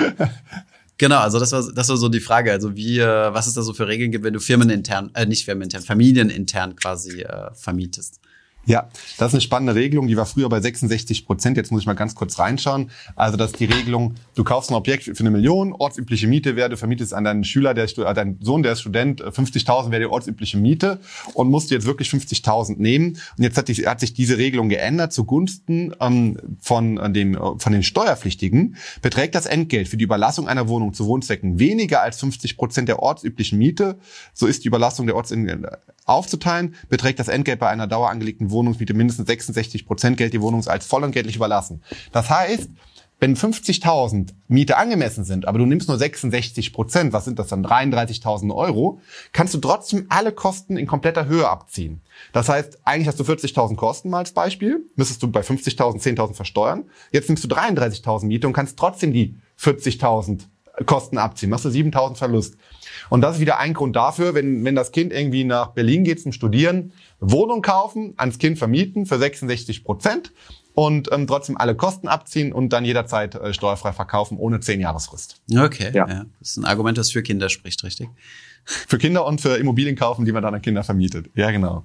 Genau, 0.98 1.18
also 1.18 1.40
das 1.40 1.50
war, 1.52 1.64
das 1.72 1.88
war 1.88 1.96
so 1.96 2.08
die 2.08 2.20
Frage. 2.20 2.52
Also 2.52 2.76
wie, 2.76 3.00
äh, 3.00 3.34
was 3.34 3.46
es 3.46 3.54
da 3.54 3.62
so 3.62 3.72
für 3.72 3.88
Regeln 3.88 4.12
gibt, 4.12 4.24
wenn 4.24 4.34
du 4.34 4.40
firmenintern, 4.40 5.10
äh, 5.14 5.26
nicht 5.26 5.44
firmenintern, 5.44 5.82
familienintern 5.82 6.76
quasi 6.76 7.22
äh, 7.22 7.50
vermietest? 7.54 8.20
Ja, 8.64 8.88
das 9.18 9.28
ist 9.28 9.34
eine 9.34 9.40
spannende 9.40 9.74
Regelung, 9.74 10.06
die 10.06 10.16
war 10.16 10.24
früher 10.24 10.48
bei 10.48 10.60
66 10.60 11.26
Prozent. 11.26 11.56
Jetzt 11.56 11.72
muss 11.72 11.80
ich 11.80 11.86
mal 11.86 11.94
ganz 11.94 12.14
kurz 12.14 12.38
reinschauen. 12.38 12.90
Also 13.16 13.36
das 13.36 13.52
ist 13.52 13.60
die 13.60 13.64
Regelung, 13.64 14.14
du 14.36 14.44
kaufst 14.44 14.70
ein 14.70 14.74
Objekt 14.74 15.04
für 15.04 15.18
eine 15.18 15.32
Million, 15.32 15.72
ortsübliche 15.72 16.28
Miete 16.28 16.54
wäre, 16.54 16.68
du 16.68 16.76
vermietest 16.76 17.12
an 17.12 17.24
deinen 17.24 17.42
Schüler, 17.42 17.74
der, 17.74 17.84
äh, 17.84 18.14
deinen 18.14 18.38
Sohn, 18.40 18.62
der 18.62 18.72
ist 18.72 18.82
Student, 18.82 19.20
50.000 19.20 19.90
wäre 19.90 20.02
die 20.02 20.06
ortsübliche 20.06 20.58
Miete 20.58 21.00
und 21.34 21.50
musst 21.50 21.72
jetzt 21.72 21.86
wirklich 21.86 22.08
50.000 22.08 22.76
nehmen. 22.78 23.18
Und 23.36 23.42
jetzt 23.42 23.58
hat, 23.58 23.66
die, 23.66 23.74
hat, 23.86 23.98
sich 23.98 24.14
diese 24.14 24.38
Regelung 24.38 24.68
geändert 24.68 25.12
zugunsten 25.12 25.94
ähm, 26.00 26.38
von, 26.60 26.98
äh, 26.98 27.10
dem, 27.10 27.34
äh, 27.34 27.38
von 27.58 27.72
den 27.72 27.82
Steuerpflichtigen. 27.82 28.76
Beträgt 29.00 29.34
das 29.34 29.46
Entgelt 29.46 29.88
für 29.88 29.96
die 29.96 30.04
Überlassung 30.04 30.46
einer 30.46 30.68
Wohnung 30.68 30.94
zu 30.94 31.06
Wohnzwecken 31.06 31.58
weniger 31.58 32.00
als 32.02 32.20
50 32.20 32.56
Prozent 32.56 32.88
der 32.88 33.00
ortsüblichen 33.00 33.58
Miete, 33.58 33.98
so 34.34 34.46
ist 34.46 34.62
die 34.62 34.68
Überlassung 34.68 35.06
der 35.06 35.16
Orts 35.16 35.32
aufzuteilen, 36.04 36.74
beträgt 36.88 37.18
das 37.18 37.28
Entgelt 37.28 37.58
bei 37.58 37.68
einer 37.68 37.86
dauerangelegten 37.86 38.51
Wohnungsmiete 38.52 38.94
mindestens 38.94 39.26
66 39.26 39.86
Prozent 39.86 40.16
Geld 40.16 40.32
die 40.32 40.40
Wohnung 40.40 40.66
als 40.66 40.86
vollentgeltlich 40.86 41.36
überlassen. 41.36 41.82
Das 42.12 42.30
heißt, 42.30 42.68
wenn 43.22 43.36
50.000 43.36 44.30
Miete 44.48 44.76
angemessen 44.76 45.22
sind, 45.22 45.46
aber 45.46 45.58
du 45.60 45.64
nimmst 45.64 45.86
nur 45.86 45.96
66 45.96 46.72
Prozent, 46.72 47.12
was 47.12 47.24
sind 47.24 47.38
das 47.38 47.46
dann, 47.46 47.64
33.000 47.64 48.52
Euro, 48.52 49.00
kannst 49.32 49.54
du 49.54 49.58
trotzdem 49.58 50.06
alle 50.08 50.32
Kosten 50.32 50.76
in 50.76 50.88
kompletter 50.88 51.26
Höhe 51.26 51.48
abziehen. 51.48 52.00
Das 52.32 52.48
heißt, 52.48 52.80
eigentlich 52.82 53.06
hast 53.06 53.20
du 53.20 53.22
40.000 53.22 53.76
Kosten 53.76 54.10
mal 54.10 54.18
als 54.18 54.32
Beispiel, 54.32 54.84
müsstest 54.96 55.22
du 55.22 55.30
bei 55.30 55.42
50.000 55.42 56.02
10.000 56.02 56.34
versteuern. 56.34 56.86
Jetzt 57.12 57.28
nimmst 57.28 57.44
du 57.44 57.48
33.000 57.48 58.26
Miete 58.26 58.48
und 58.48 58.54
kannst 58.54 58.76
trotzdem 58.76 59.12
die 59.12 59.36
40.000 59.60 60.40
Kosten 60.86 61.16
abziehen, 61.16 61.50
machst 61.50 61.64
du 61.64 61.68
7.000 61.68 62.16
Verlust. 62.16 62.56
Und 63.12 63.20
das 63.20 63.34
ist 63.34 63.40
wieder 63.42 63.58
ein 63.58 63.74
Grund 63.74 63.94
dafür, 63.94 64.32
wenn, 64.32 64.64
wenn 64.64 64.74
das 64.74 64.90
Kind 64.90 65.12
irgendwie 65.12 65.44
nach 65.44 65.72
Berlin 65.72 66.02
geht 66.02 66.22
zum 66.22 66.32
Studieren, 66.32 66.92
Wohnung 67.20 67.60
kaufen, 67.60 68.14
ans 68.16 68.38
Kind 68.38 68.56
vermieten 68.56 69.04
für 69.04 69.18
66 69.18 69.84
Prozent 69.84 70.32
und 70.72 71.12
ähm, 71.12 71.26
trotzdem 71.26 71.58
alle 71.58 71.74
Kosten 71.74 72.08
abziehen 72.08 72.54
und 72.54 72.70
dann 72.70 72.86
jederzeit 72.86 73.34
äh, 73.34 73.52
steuerfrei 73.52 73.92
verkaufen 73.92 74.38
ohne 74.38 74.60
10 74.60 74.80
Jahresfrist. 74.80 75.42
Okay, 75.54 75.90
ja. 75.92 76.08
ja. 76.08 76.24
Das 76.40 76.52
ist 76.52 76.56
ein 76.56 76.64
Argument, 76.64 76.96
das 76.96 77.10
für 77.10 77.22
Kinder 77.22 77.50
spricht, 77.50 77.84
richtig? 77.84 78.08
Für 78.64 78.96
Kinder 78.96 79.26
und 79.26 79.42
für 79.42 79.58
Immobilien 79.58 79.94
kaufen, 79.94 80.24
die 80.24 80.32
man 80.32 80.42
dann 80.42 80.54
an 80.54 80.62
Kinder 80.62 80.82
vermietet. 80.82 81.28
Ja, 81.34 81.50
genau. 81.50 81.84